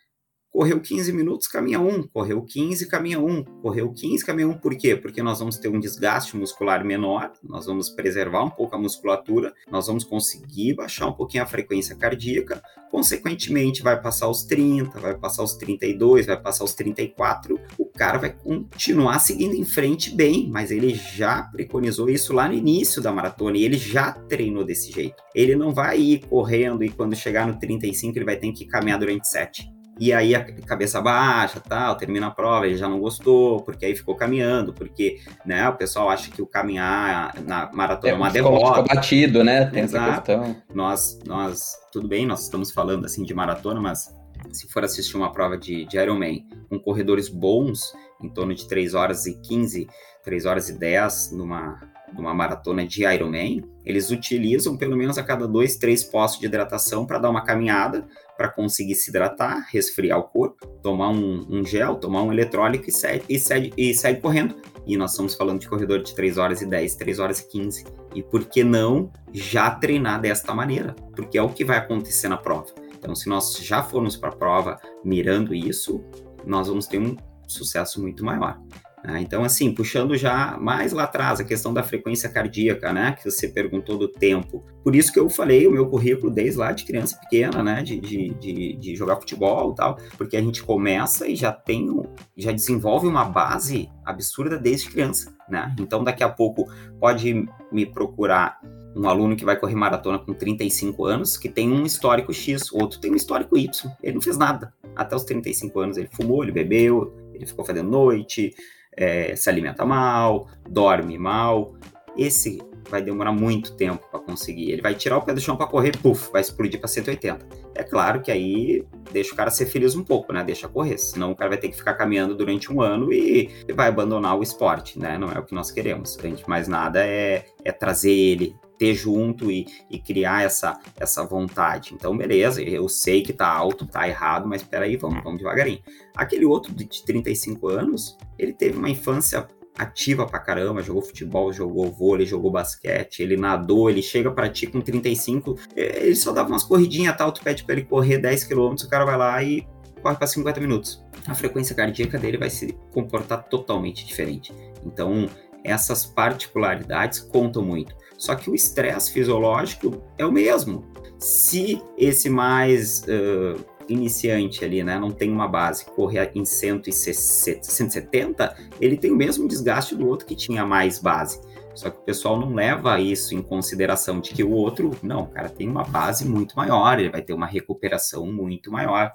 [0.52, 2.02] Correu 15 minutos, caminha um.
[2.02, 3.42] Correu 15, caminha um.
[3.42, 4.52] Correu 15, caminha um.
[4.52, 4.94] Por quê?
[4.94, 9.54] Porque nós vamos ter um desgaste muscular menor, nós vamos preservar um pouco a musculatura,
[9.70, 12.62] nós vamos conseguir baixar um pouquinho a frequência cardíaca.
[12.90, 17.58] Consequentemente, vai passar os 30, vai passar os 32, vai passar os 34.
[17.78, 22.52] O cara vai continuar seguindo em frente bem, mas ele já preconizou isso lá no
[22.52, 25.16] início da maratona e ele já treinou desse jeito.
[25.34, 28.98] Ele não vai ir correndo e quando chegar no 35 ele vai ter que caminhar
[28.98, 33.62] durante 7 e aí a cabeça baixa, tal, termina a prova, ele já não gostou,
[33.62, 38.14] porque aí ficou caminhando, porque, né, o pessoal acha que o caminhar na maratona é,
[38.14, 38.82] é uma derrota.
[38.82, 40.32] Ficou batido, né, tem Exato.
[40.32, 40.62] essa questão.
[40.74, 44.14] Nós, nós, tudo bem, nós estamos falando, assim, de maratona, mas
[44.50, 48.94] se for assistir uma prova de, de Ironman com corredores bons, em torno de 3
[48.94, 49.88] horas e 15,
[50.24, 51.80] 3 horas e 10 numa,
[52.12, 57.06] numa maratona de Ironman, eles utilizam pelo menos a cada dois, três postos de hidratação
[57.06, 58.06] para dar uma caminhada,
[58.42, 62.92] para conseguir se hidratar, resfriar o corpo, tomar um, um gel, tomar um eletrólito e
[62.92, 64.56] segue, e, segue, e segue correndo.
[64.84, 67.84] E nós estamos falando de corredor de 3 horas e 10, 3 horas e 15.
[68.16, 70.96] E por que não já treinar desta maneira?
[71.14, 72.66] Porque é o que vai acontecer na prova.
[72.98, 76.04] Então, se nós já formos para a prova mirando isso,
[76.44, 78.60] nós vamos ter um sucesso muito maior.
[79.04, 79.20] Né?
[79.20, 83.12] Então, assim, puxando já mais lá atrás, a questão da frequência cardíaca, né?
[83.12, 84.64] Que você perguntou do tempo.
[84.82, 87.82] Por isso que eu falei o meu currículo desde lá de criança pequena, né?
[87.82, 91.88] De, de, de, de jogar futebol e tal, porque a gente começa e já tem,
[92.36, 95.74] já desenvolve uma base absurda desde criança, né?
[95.78, 98.60] Então, daqui a pouco pode me procurar
[98.94, 103.00] um aluno que vai correr maratona com 35 anos, que tem um histórico X, outro
[103.00, 103.90] tem um histórico Y.
[104.02, 104.72] Ele não fez nada.
[104.94, 108.54] Até os 35 anos ele fumou, ele bebeu, ele ficou fazendo noite,
[108.96, 111.74] é, se alimenta mal, dorme mal.
[112.16, 114.70] Esse vai demorar muito tempo para conseguir.
[114.70, 117.46] Ele vai tirar o pé do chão para correr, puf, vai explodir para 180.
[117.74, 120.44] É claro que aí deixa o cara ser feliz um pouco, né?
[120.44, 123.88] Deixa correr, senão o cara vai ter que ficar caminhando durante um ano e vai
[123.88, 125.16] abandonar o esporte, né?
[125.16, 126.18] Não é o que nós queremos.
[126.18, 131.22] A gente mais nada é, é trazer ele ter junto e, e, criar essa, essa
[131.22, 131.94] vontade.
[131.94, 135.78] Então, beleza, eu sei que tá alto, tá errado, mas peraí, vamos, vamos devagarinho.
[136.16, 139.46] Aquele outro de 35 anos, ele teve uma infância
[139.78, 144.66] ativa pra caramba, jogou futebol, jogou vôlei, jogou basquete, ele nadou, ele chega pra ti
[144.66, 148.44] com 35, é, ele só dava umas corridinhas, tal, tu pede pra ele correr 10
[148.44, 149.64] km, o cara vai lá e
[150.02, 151.04] corre para 50 minutos.
[151.24, 154.52] A frequência cardíaca dele vai se comportar totalmente diferente.
[154.84, 155.28] Então,
[155.62, 158.01] essas particularidades contam muito.
[158.22, 160.86] Só que o estresse fisiológico é o mesmo.
[161.18, 168.96] Se esse mais uh, iniciante ali, né, não tem uma base, correr em 170, ele
[168.96, 171.40] tem o mesmo desgaste do outro que tinha mais base.
[171.74, 175.30] Só que o pessoal não leva isso em consideração de que o outro, não, o
[175.30, 179.12] cara tem uma base muito maior, ele vai ter uma recuperação muito maior.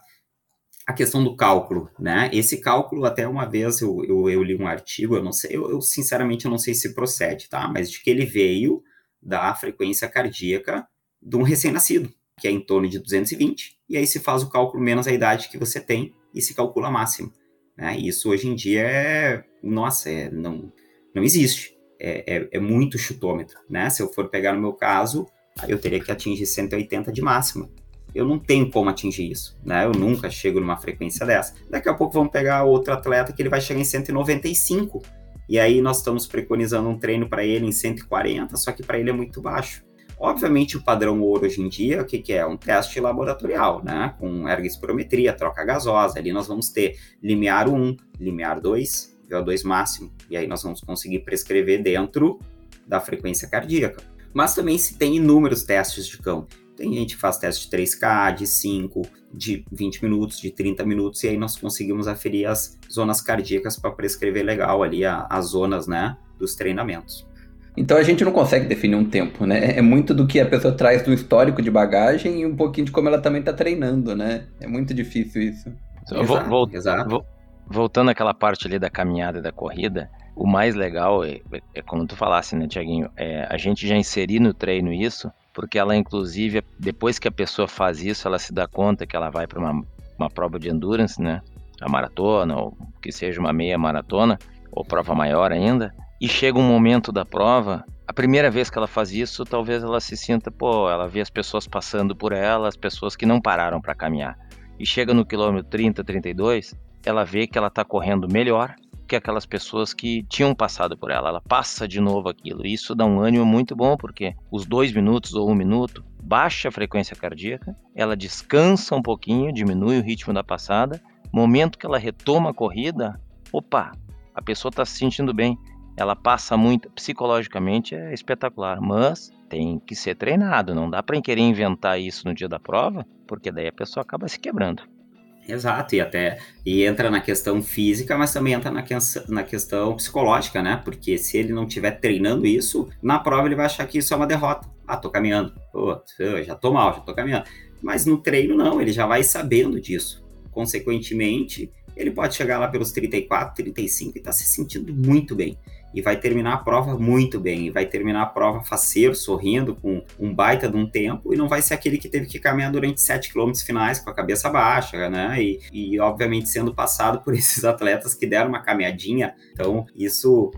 [0.86, 2.30] A questão do cálculo, né?
[2.34, 5.72] Esse cálculo, até uma vez eu, eu, eu li um artigo, eu não sei, eu,
[5.72, 7.70] eu sinceramente não sei se procede, tá?
[7.70, 8.84] Mas de que ele veio
[9.22, 10.88] da frequência cardíaca
[11.22, 14.84] de um recém-nascido, que é em torno de 220, e aí se faz o cálculo
[14.84, 17.32] menos a idade que você tem e se calcula a máxima.
[17.76, 17.98] Né?
[17.98, 20.72] Isso hoje em dia é, nossa, é, não,
[21.14, 21.76] não existe.
[22.00, 23.90] É, é, é, muito chutômetro, né?
[23.90, 25.26] Se eu for pegar no meu caso,
[25.68, 27.68] eu teria que atingir 180 de máxima.
[28.14, 29.86] Eu não tenho como atingir isso, né?
[29.86, 31.56] Eu nunca chego numa frequência dessa.
[31.68, 35.02] Daqui a pouco vamos pegar outro atleta que ele vai chegar em 195
[35.48, 39.10] e aí nós estamos preconizando um treino para ele em 140, só que para ele
[39.10, 39.86] é muito baixo.
[40.20, 42.46] Obviamente, o padrão ouro hoje em dia, o que, que é?
[42.46, 44.16] Um teste laboratorial, né?
[44.20, 46.18] Com ergospirometria, troca gasosa.
[46.18, 50.12] Ali nós vamos ter limiar 1, limiar 2, VO2 máximo.
[50.28, 52.40] E aí nós vamos conseguir prescrever dentro
[52.88, 54.04] da frequência cardíaca.
[54.34, 56.56] Mas também se tem inúmeros testes de campo.
[56.78, 59.02] Tem gente que faz teste de 3K, de 5,
[59.34, 63.92] de 20 minutos, de 30 minutos, e aí nós conseguimos aferir as zonas cardíacas para
[63.92, 67.28] prescrever legal ali a, as zonas, né, dos treinamentos.
[67.76, 69.78] Então a gente não consegue definir um tempo, né?
[69.78, 72.92] É muito do que a pessoa traz do histórico de bagagem e um pouquinho de
[72.92, 74.46] como ela também está treinando, né?
[74.60, 75.72] É muito difícil isso.
[76.12, 77.10] Exato, vou, vou, exato.
[77.10, 77.26] Vou,
[77.68, 81.40] voltando àquela parte ali da caminhada e da corrida, o mais legal é,
[81.76, 83.10] é como tu falasse, né, Tiaguinho?
[83.16, 87.68] É, a gente já inserir no treino isso, porque ela, inclusive, depois que a pessoa
[87.68, 89.84] faz isso, ela se dá conta que ela vai para uma,
[90.16, 91.42] uma prova de endurance, né?
[91.82, 94.38] A maratona, ou que seja uma meia maratona,
[94.72, 95.92] ou prova maior ainda,
[96.22, 100.00] e chega um momento da prova, a primeira vez que ela faz isso, talvez ela
[100.00, 103.82] se sinta, pô, ela vê as pessoas passando por ela, as pessoas que não pararam
[103.82, 104.38] para caminhar.
[104.78, 108.76] E chega no quilômetro 30, 32, ela vê que ela está correndo melhor,
[109.08, 111.30] que aquelas pessoas que tinham passado por ela.
[111.30, 112.66] Ela passa de novo aquilo.
[112.66, 116.72] Isso dá um ânimo muito bom, porque os dois minutos ou um minuto baixa a
[116.72, 121.02] frequência cardíaca, ela descansa um pouquinho, diminui o ritmo da passada.
[121.32, 123.20] Momento que ela retoma a corrida,
[123.52, 123.94] opa,
[124.36, 125.58] a pessoa está se sentindo bem.
[125.96, 130.76] Ela passa muito, psicologicamente é espetacular, mas tem que ser treinado.
[130.76, 134.28] Não dá para querer inventar isso no dia da prova, porque daí a pessoa acaba
[134.28, 134.84] se quebrando.
[135.48, 138.94] Exato, e até e entra na questão física, mas também entra na, que,
[139.30, 140.82] na questão psicológica, né?
[140.84, 144.18] Porque se ele não estiver treinando isso, na prova ele vai achar que isso é
[144.18, 144.68] uma derrota.
[144.86, 145.54] Ah, tô caminhando.
[145.72, 145.98] Pô,
[146.46, 147.46] já tô mal, já tô caminhando.
[147.82, 150.26] Mas no treino não, ele já vai sabendo disso.
[150.52, 155.58] Consequentemente, ele pode chegar lá pelos 34, 35 e tá se sentindo muito bem
[155.98, 160.32] e vai terminar a prova muito bem, vai terminar a prova faceiro, sorrindo, com um
[160.32, 163.34] baita de um tempo, e não vai ser aquele que teve que caminhar durante 7
[163.34, 165.42] km finais com a cabeça baixa, né?
[165.42, 169.34] E, e obviamente sendo passado por esses atletas que deram uma caminhadinha.
[169.54, 170.52] Então, isso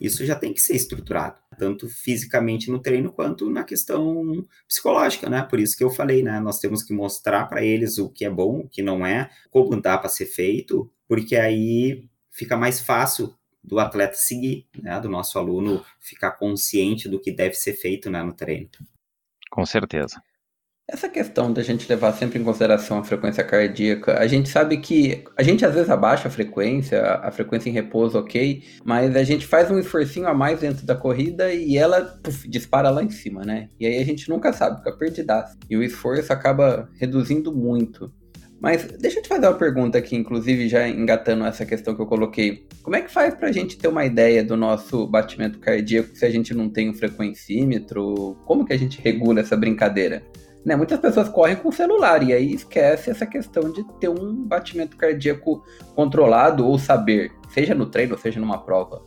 [0.00, 5.42] isso já tem que ser estruturado, tanto fisicamente no treino quanto na questão psicológica, né?
[5.42, 6.40] Por isso que eu falei, né?
[6.40, 9.80] Nós temos que mostrar para eles o que é bom, o que não é, como
[9.80, 15.38] dá para ser feito, porque aí fica mais fácil do atleta seguir, né, do nosso
[15.38, 18.68] aluno ficar consciente do que deve ser feito né, no treino.
[19.50, 20.22] Com certeza.
[20.92, 25.22] Essa questão da gente levar sempre em consideração a frequência cardíaca, a gente sabe que
[25.36, 29.46] a gente às vezes abaixa a frequência, a frequência em repouso, ok, mas a gente
[29.46, 33.44] faz um esforcinho a mais dentro da corrida e ela puf, dispara lá em cima,
[33.44, 33.68] né?
[33.78, 35.56] E aí a gente nunca sabe, fica perdidaço.
[35.70, 38.12] E o esforço acaba reduzindo muito.
[38.60, 42.06] Mas deixa eu te fazer uma pergunta aqui, inclusive já engatando essa questão que eu
[42.06, 42.66] coloquei.
[42.82, 46.26] Como é que faz para a gente ter uma ideia do nosso batimento cardíaco se
[46.26, 48.36] a gente não tem um frequencímetro?
[48.44, 50.22] Como que a gente regula essa brincadeira?
[50.62, 54.44] Né, muitas pessoas correm com o celular e aí esquece essa questão de ter um
[54.44, 59.02] batimento cardíaco controlado ou saber, seja no treino, seja numa prova.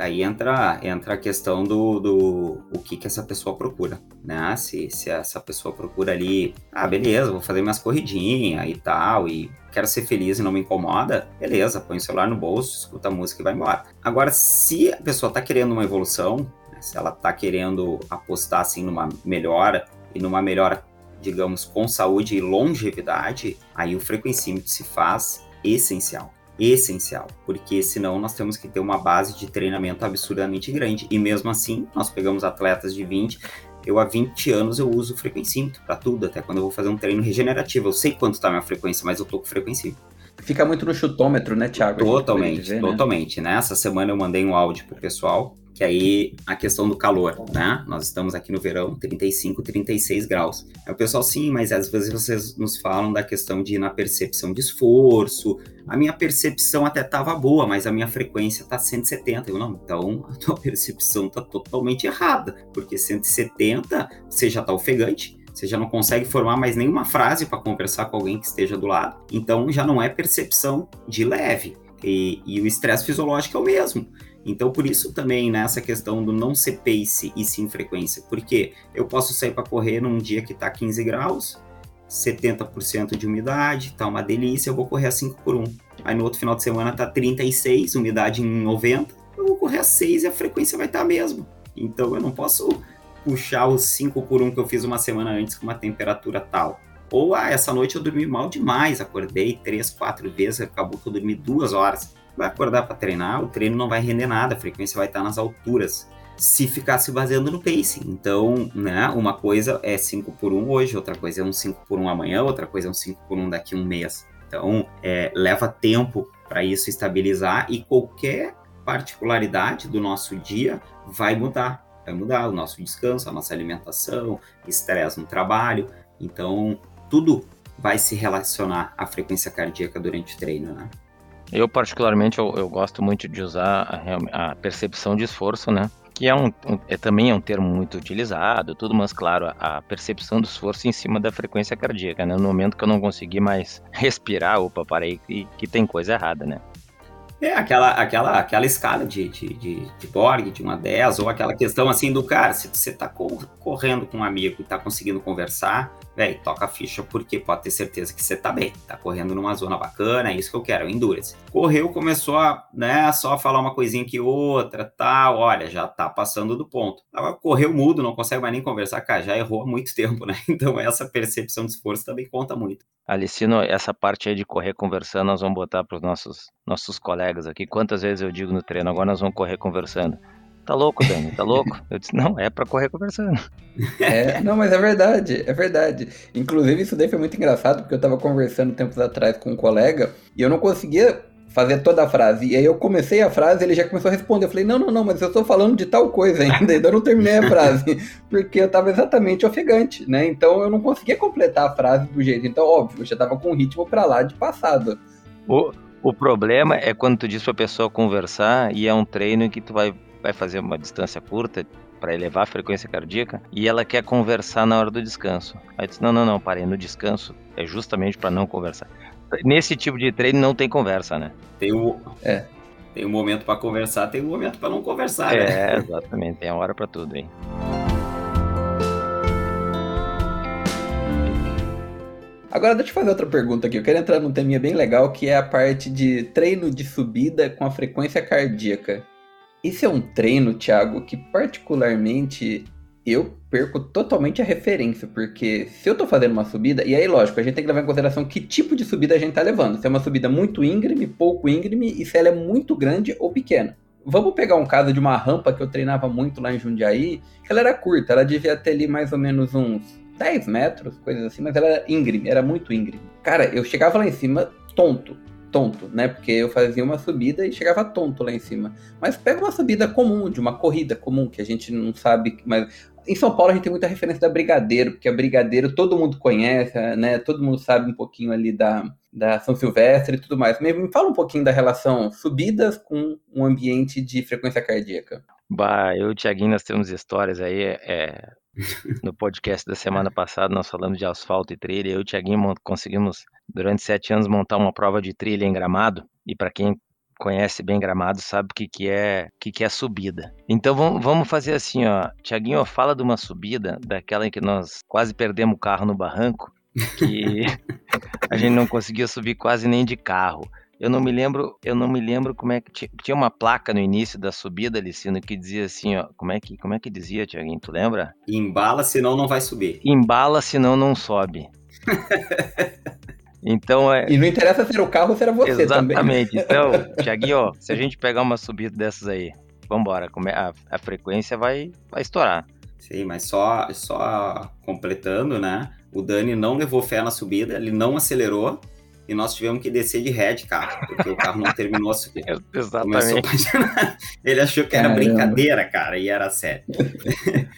[0.00, 4.56] Aí entra, entra a questão do, do o que, que essa pessoa procura, né?
[4.56, 9.50] Se, se essa pessoa procura ali, ah, beleza, vou fazer minhas corridinhas e tal, e
[9.72, 13.10] quero ser feliz e não me incomoda, beleza, põe o celular no bolso, escuta a
[13.10, 13.84] música e vai embora.
[14.02, 16.38] Agora, se a pessoa tá querendo uma evolução,
[16.72, 20.84] né, se ela tá querendo apostar assim numa melhora e numa melhora
[21.20, 26.32] digamos, com saúde e longevidade, aí o frequencímetro se faz essencial.
[26.60, 31.06] Essencial, porque senão nós temos que ter uma base de treinamento absurdamente grande.
[31.10, 33.40] E mesmo assim, nós pegamos atletas de 20,
[33.86, 36.96] eu há 20 anos eu uso frequencímetro para tudo, até quando eu vou fazer um
[36.96, 37.88] treino regenerativo.
[37.88, 40.02] Eu sei quanto está a minha frequência, mas eu tô com frequencímetro.
[40.42, 41.98] Fica muito no chutômetro, né, Thiago?
[41.98, 42.88] Totalmente, dizer, né?
[42.88, 43.40] totalmente.
[43.40, 43.54] Né?
[43.54, 47.84] Nessa semana eu mandei um áudio pro pessoal que aí a questão do calor, né?
[47.86, 50.66] Nós estamos aqui no verão, 35, 36 graus.
[50.86, 53.90] Aí o pessoal, sim, mas às vezes vocês nos falam da questão de ir na
[53.90, 55.58] percepção de esforço.
[55.86, 59.50] A minha percepção até estava boa, mas a minha frequência tá 170.
[59.50, 65.38] Eu não, então a tua percepção tá totalmente errada, porque 170 você já tá ofegante,
[65.52, 68.86] você já não consegue formar mais nenhuma frase para conversar com alguém que esteja do
[68.86, 69.18] lado.
[69.32, 71.76] Então já não é percepção de leve.
[72.02, 74.06] E, e o estresse fisiológico é o mesmo.
[74.44, 79.04] Então, por isso também nessa questão do não ser pace e sim frequência, porque eu
[79.04, 81.60] posso sair para correr num dia que está 15 graus,
[82.08, 85.64] 70% de umidade, tá uma delícia, eu vou correr a 5 por 1.
[86.04, 89.84] Aí no outro final de semana tá 36, umidade em 90, eu vou correr a
[89.84, 91.46] 6 e a frequência vai estar tá a mesma.
[91.76, 92.68] Então eu não posso
[93.24, 96.80] puxar os 5 por 1 que eu fiz uma semana antes com uma temperatura tal.
[97.12, 101.12] Ou, ah, essa noite eu dormi mal demais, acordei 3, 4 vezes, acabou que eu
[101.12, 104.96] dormi 2 horas vai acordar para treinar, o treino não vai render nada, a frequência
[104.96, 106.08] vai estar nas alturas.
[106.36, 108.00] Se ficar se baseando no pacing.
[108.06, 111.98] Então, né, uma coisa é 5 por 1 hoje, outra coisa é um 5 por
[111.98, 114.26] 1 amanhã, outra coisa é um 5 por 1 daqui a um mês.
[114.48, 121.86] Então, é, leva tempo para isso estabilizar e qualquer particularidade do nosso dia vai mudar.
[122.04, 125.86] Vai mudar o nosso descanso, a nossa alimentação, estresse no trabalho.
[126.18, 127.44] Então, tudo
[127.78, 130.90] vai se relacionar à frequência cardíaca durante o treino, né?
[131.52, 135.90] Eu, particularmente, eu, eu gosto muito de usar a, a, percepção de esforço, né?
[136.14, 136.52] Que é, um,
[136.86, 140.86] é também é um termo muito utilizado, tudo, mas claro, a, a, percepção do esforço
[140.86, 142.36] em cima da frequência cardíaca, né?
[142.36, 146.46] No momento que eu não consegui mais respirar, opa, parei que, que tem coisa errada,
[146.46, 146.60] né?
[147.40, 151.56] É, aquela, aquela, aquela escala de, de, de, de Borg, de uma 10, ou aquela
[151.56, 155.90] questão assim do cara, se você tá correndo com um amigo e tá conseguindo conversar,
[156.14, 159.54] velho, toca a ficha porque pode ter certeza que você tá bem, tá correndo numa
[159.54, 161.34] zona bacana, é isso que eu quero, endurance.
[161.50, 166.54] Correu, começou a, né, só falar uma coisinha que outra, tal, olha, já tá passando
[166.54, 167.02] do ponto.
[167.10, 170.36] Agora correu mudo, não consegue mais nem conversar, cara, já errou há muito tempo, né?
[170.46, 172.84] Então essa percepção de esforço também conta muito.
[173.06, 177.29] Alicino, essa parte aí de correr conversando, nós vamos botar para os nossos, nossos colegas
[177.46, 177.66] aqui.
[177.66, 180.18] Quantas vezes eu digo no treino, agora nós vamos correr conversando.
[180.64, 181.32] Tá louco, Dani?
[181.32, 181.80] Tá louco?
[181.90, 183.40] Eu disse, não, é para correr conversando.
[183.98, 186.08] É, não, mas é verdade, é verdade.
[186.34, 190.10] Inclusive, isso daí foi muito engraçado, porque eu tava conversando tempos atrás com um colega
[190.36, 192.46] e eu não conseguia fazer toda a frase.
[192.46, 194.46] E aí eu comecei a frase, ele já começou a responder.
[194.46, 197.00] Eu falei, não, não, não, mas eu estou falando de tal coisa ainda, ainda não
[197.00, 197.98] terminei a frase.
[198.30, 200.26] Porque eu estava exatamente ofegante, né?
[200.26, 202.46] Então eu não conseguia completar a frase do jeito.
[202.46, 204.98] Então, óbvio, eu já estava com o ritmo para lá de passado.
[205.48, 209.60] O, o problema é quando tu diz pra pessoa conversar e é um treino que
[209.60, 211.66] tu vai, vai fazer uma distância curta
[212.00, 215.56] para elevar a frequência cardíaca e ela quer conversar na hora do descanso.
[215.76, 218.88] Aí tu diz, não, não, não, parei, no descanso é justamente para não conversar
[219.44, 221.30] nesse tipo de treino não tem conversa, né?
[221.58, 222.00] Tem o.
[222.22, 222.44] É.
[222.94, 225.74] Tem um momento para conversar, tem um momento para não conversar, é, né?
[225.74, 226.38] É, exatamente.
[226.38, 227.28] Tem a hora para tudo, hein?
[232.50, 233.78] Agora, deixa eu fazer outra pergunta aqui.
[233.78, 237.48] Eu quero entrar num teminha bem legal, que é a parte de treino de subida
[237.48, 239.04] com a frequência cardíaca.
[239.62, 242.64] Esse é um treino, Thiago, que particularmente
[243.06, 247.38] eu perco totalmente a referência, porque se eu tô fazendo uma subida, e aí lógico,
[247.38, 249.78] a gente tem que levar em consideração que tipo de subida a gente tá levando.
[249.78, 253.30] Se é uma subida muito íngreme, pouco íngreme, e se ela é muito grande ou
[253.30, 253.76] pequena.
[254.04, 257.52] Vamos pegar um caso de uma rampa que eu treinava muito lá em Jundiaí, que
[257.52, 261.40] ela era curta, ela devia ter ali mais ou menos uns 10 metros, coisas assim,
[261.40, 263.02] mas ela era íngreme, era muito íngreme.
[263.22, 265.16] Cara, eu chegava lá em cima tonto,
[265.50, 266.08] tonto, né?
[266.08, 268.74] Porque eu fazia uma subida e chegava tonto lá em cima.
[269.00, 272.90] Mas pega uma subida comum, de uma corrida comum, que a gente não sabe, mas
[273.08, 276.18] em São Paulo a gente tem muita referência da Brigadeiro, porque a Brigadeiro todo mundo
[276.18, 277.18] conhece, né?
[277.18, 280.60] Todo mundo sabe um pouquinho ali da, da São Silvestre e tudo mais.
[280.60, 285.24] Me, fala um pouquinho da relação subidas com um ambiente de frequência cardíaca.
[285.48, 287.62] Bah, eu e o Thiaguinho, nós temos histórias aí.
[287.62, 288.32] É,
[289.02, 291.90] no podcast da semana passada, nós falamos de asfalto e trilha.
[291.90, 296.04] Eu e o Thiaguinho conseguimos, durante sete anos, montar uma prova de trilha em gramado.
[296.26, 296.78] E para quem
[297.20, 300.34] conhece bem Gramado sabe o que, que é que, que é subida.
[300.48, 302.08] Então vamos, vamos fazer assim, ó.
[302.22, 306.50] Tiaguinho, fala de uma subida, daquela em que nós quase perdemos o carro no barranco,
[306.96, 307.42] que
[308.30, 310.50] a gente não conseguia subir quase nem de carro.
[310.80, 313.80] Eu não me lembro, eu não me lembro como é que tinha, uma placa no
[313.80, 317.26] início da subida, Licino, que dizia assim, ó, como é que, como é que dizia,
[317.26, 318.14] Tiaguinho, tu lembra?
[318.26, 319.78] Embala, senão não vai subir.
[319.84, 321.46] Embala, senão não sobe.
[323.42, 324.04] Então é.
[324.10, 325.96] E não interessa ser o carro ou ser você Exatamente.
[325.96, 326.28] também.
[326.30, 326.36] Exatamente.
[326.44, 329.32] Então, Tiaguinho, se a gente pegar uma subida dessas aí,
[329.66, 332.44] vambora, a, a frequência vai, vai estourar.
[332.78, 335.70] Sim, mas só, só completando, né?
[335.90, 338.60] O Dani não levou fé na subida, ele não acelerou
[339.08, 341.94] e nós tivemos que descer de ré de carro, porque o carro não terminou a
[341.94, 342.40] subida.
[342.52, 343.22] Exatamente.
[344.24, 345.04] Ele achou que era Caramba.
[345.04, 346.64] brincadeira, cara, e era sério.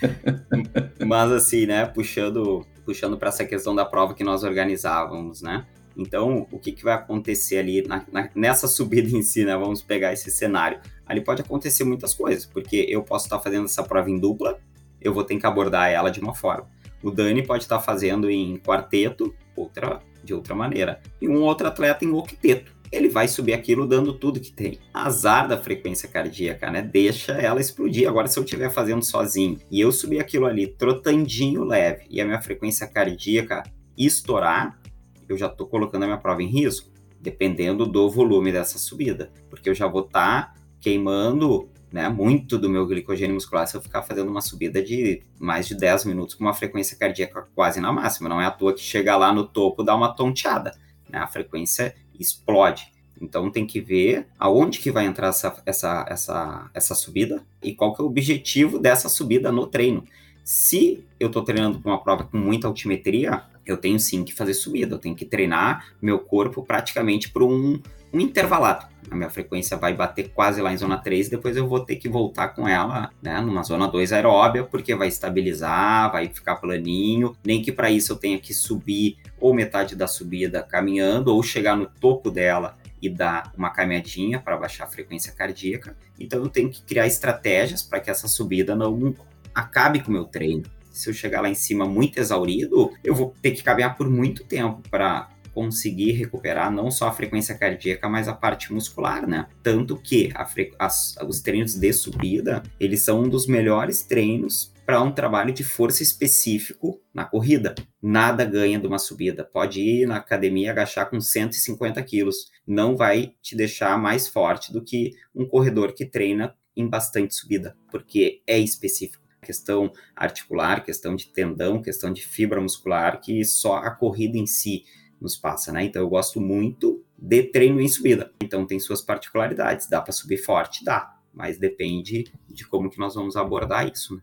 [1.05, 5.65] Mas assim, né, puxando puxando para essa questão da prova que nós organizávamos, né?
[5.97, 9.57] Então, o que, que vai acontecer ali na, na, nessa subida em si, né?
[9.57, 10.81] Vamos pegar esse cenário.
[11.07, 14.59] Ali pode acontecer muitas coisas, porque eu posso estar fazendo essa prova em dupla,
[15.01, 16.67] eu vou ter que abordar ela de uma forma.
[17.03, 21.01] O Dani pode estar fazendo em quarteto, outra de outra maneira.
[21.21, 24.79] E um outro atleta em octeto ele vai subir aquilo dando tudo que tem.
[24.93, 26.83] Azar da frequência cardíaca, né?
[26.83, 28.07] Deixa ela explodir.
[28.07, 32.25] Agora, se eu estiver fazendo sozinho e eu subir aquilo ali trotandinho leve e a
[32.27, 33.63] minha frequência cardíaca
[33.97, 34.79] estourar,
[35.27, 39.71] eu já estou colocando a minha prova em risco, dependendo do volume dessa subida, porque
[39.71, 44.03] eu já vou estar tá queimando né, muito do meu glicogênio muscular se eu ficar
[44.03, 48.29] fazendo uma subida de mais de 10 minutos com uma frequência cardíaca quase na máxima.
[48.29, 50.75] Não é à toa que chega lá no topo dá uma tonteada.
[51.09, 51.19] Né?
[51.19, 52.91] A frequência explode.
[53.21, 57.95] Então tem que ver aonde que vai entrar essa, essa, essa, essa subida e qual
[57.95, 60.05] que é o objetivo dessa subida no treino.
[60.43, 64.55] Se eu estou treinando para uma prova com muita altimetria, eu tenho sim que fazer
[64.55, 67.81] subida, eu tenho que treinar meu corpo praticamente por um,
[68.13, 68.87] um intervalado.
[69.11, 72.09] A minha frequência vai bater quase lá em zona 3, depois eu vou ter que
[72.09, 77.61] voltar com ela, né, numa zona 2 aeróbia, porque vai estabilizar, vai ficar planinho, nem
[77.61, 81.87] que para isso eu tenha que subir ou metade da subida caminhando, ou chegar no
[81.87, 85.97] topo dela e dar uma caminhadinha para baixar a frequência cardíaca.
[86.19, 89.15] Então eu tenho que criar estratégias para que essa subida não
[89.55, 90.63] acabe com o meu treino.
[90.91, 94.45] Se eu chegar lá em cima muito exaurido, eu vou ter que caminhar por muito
[94.45, 99.47] tempo para conseguir recuperar não só a frequência cardíaca, mas a parte muscular, né?
[99.63, 100.33] Tanto que
[100.79, 105.63] as, os treinos de subida, eles são um dos melhores treinos para um trabalho de
[105.63, 107.75] força específico na corrida.
[108.01, 109.45] Nada ganha de uma subida.
[109.45, 112.51] Pode ir na academia agachar com 150 quilos.
[112.67, 117.77] Não vai te deixar mais forte do que um corredor que treina em bastante subida,
[117.91, 119.23] porque é específico.
[119.43, 124.85] Questão articular, questão de tendão, questão de fibra muscular, que só a corrida em si
[125.23, 125.85] nos passa, né?
[125.85, 128.33] Então eu gosto muito de treino em subida.
[128.43, 129.89] Então tem suas particularidades.
[129.89, 130.85] Dá para subir forte?
[130.85, 131.17] Dá.
[131.33, 134.23] Mas depende de como que nós vamos abordar isso, né?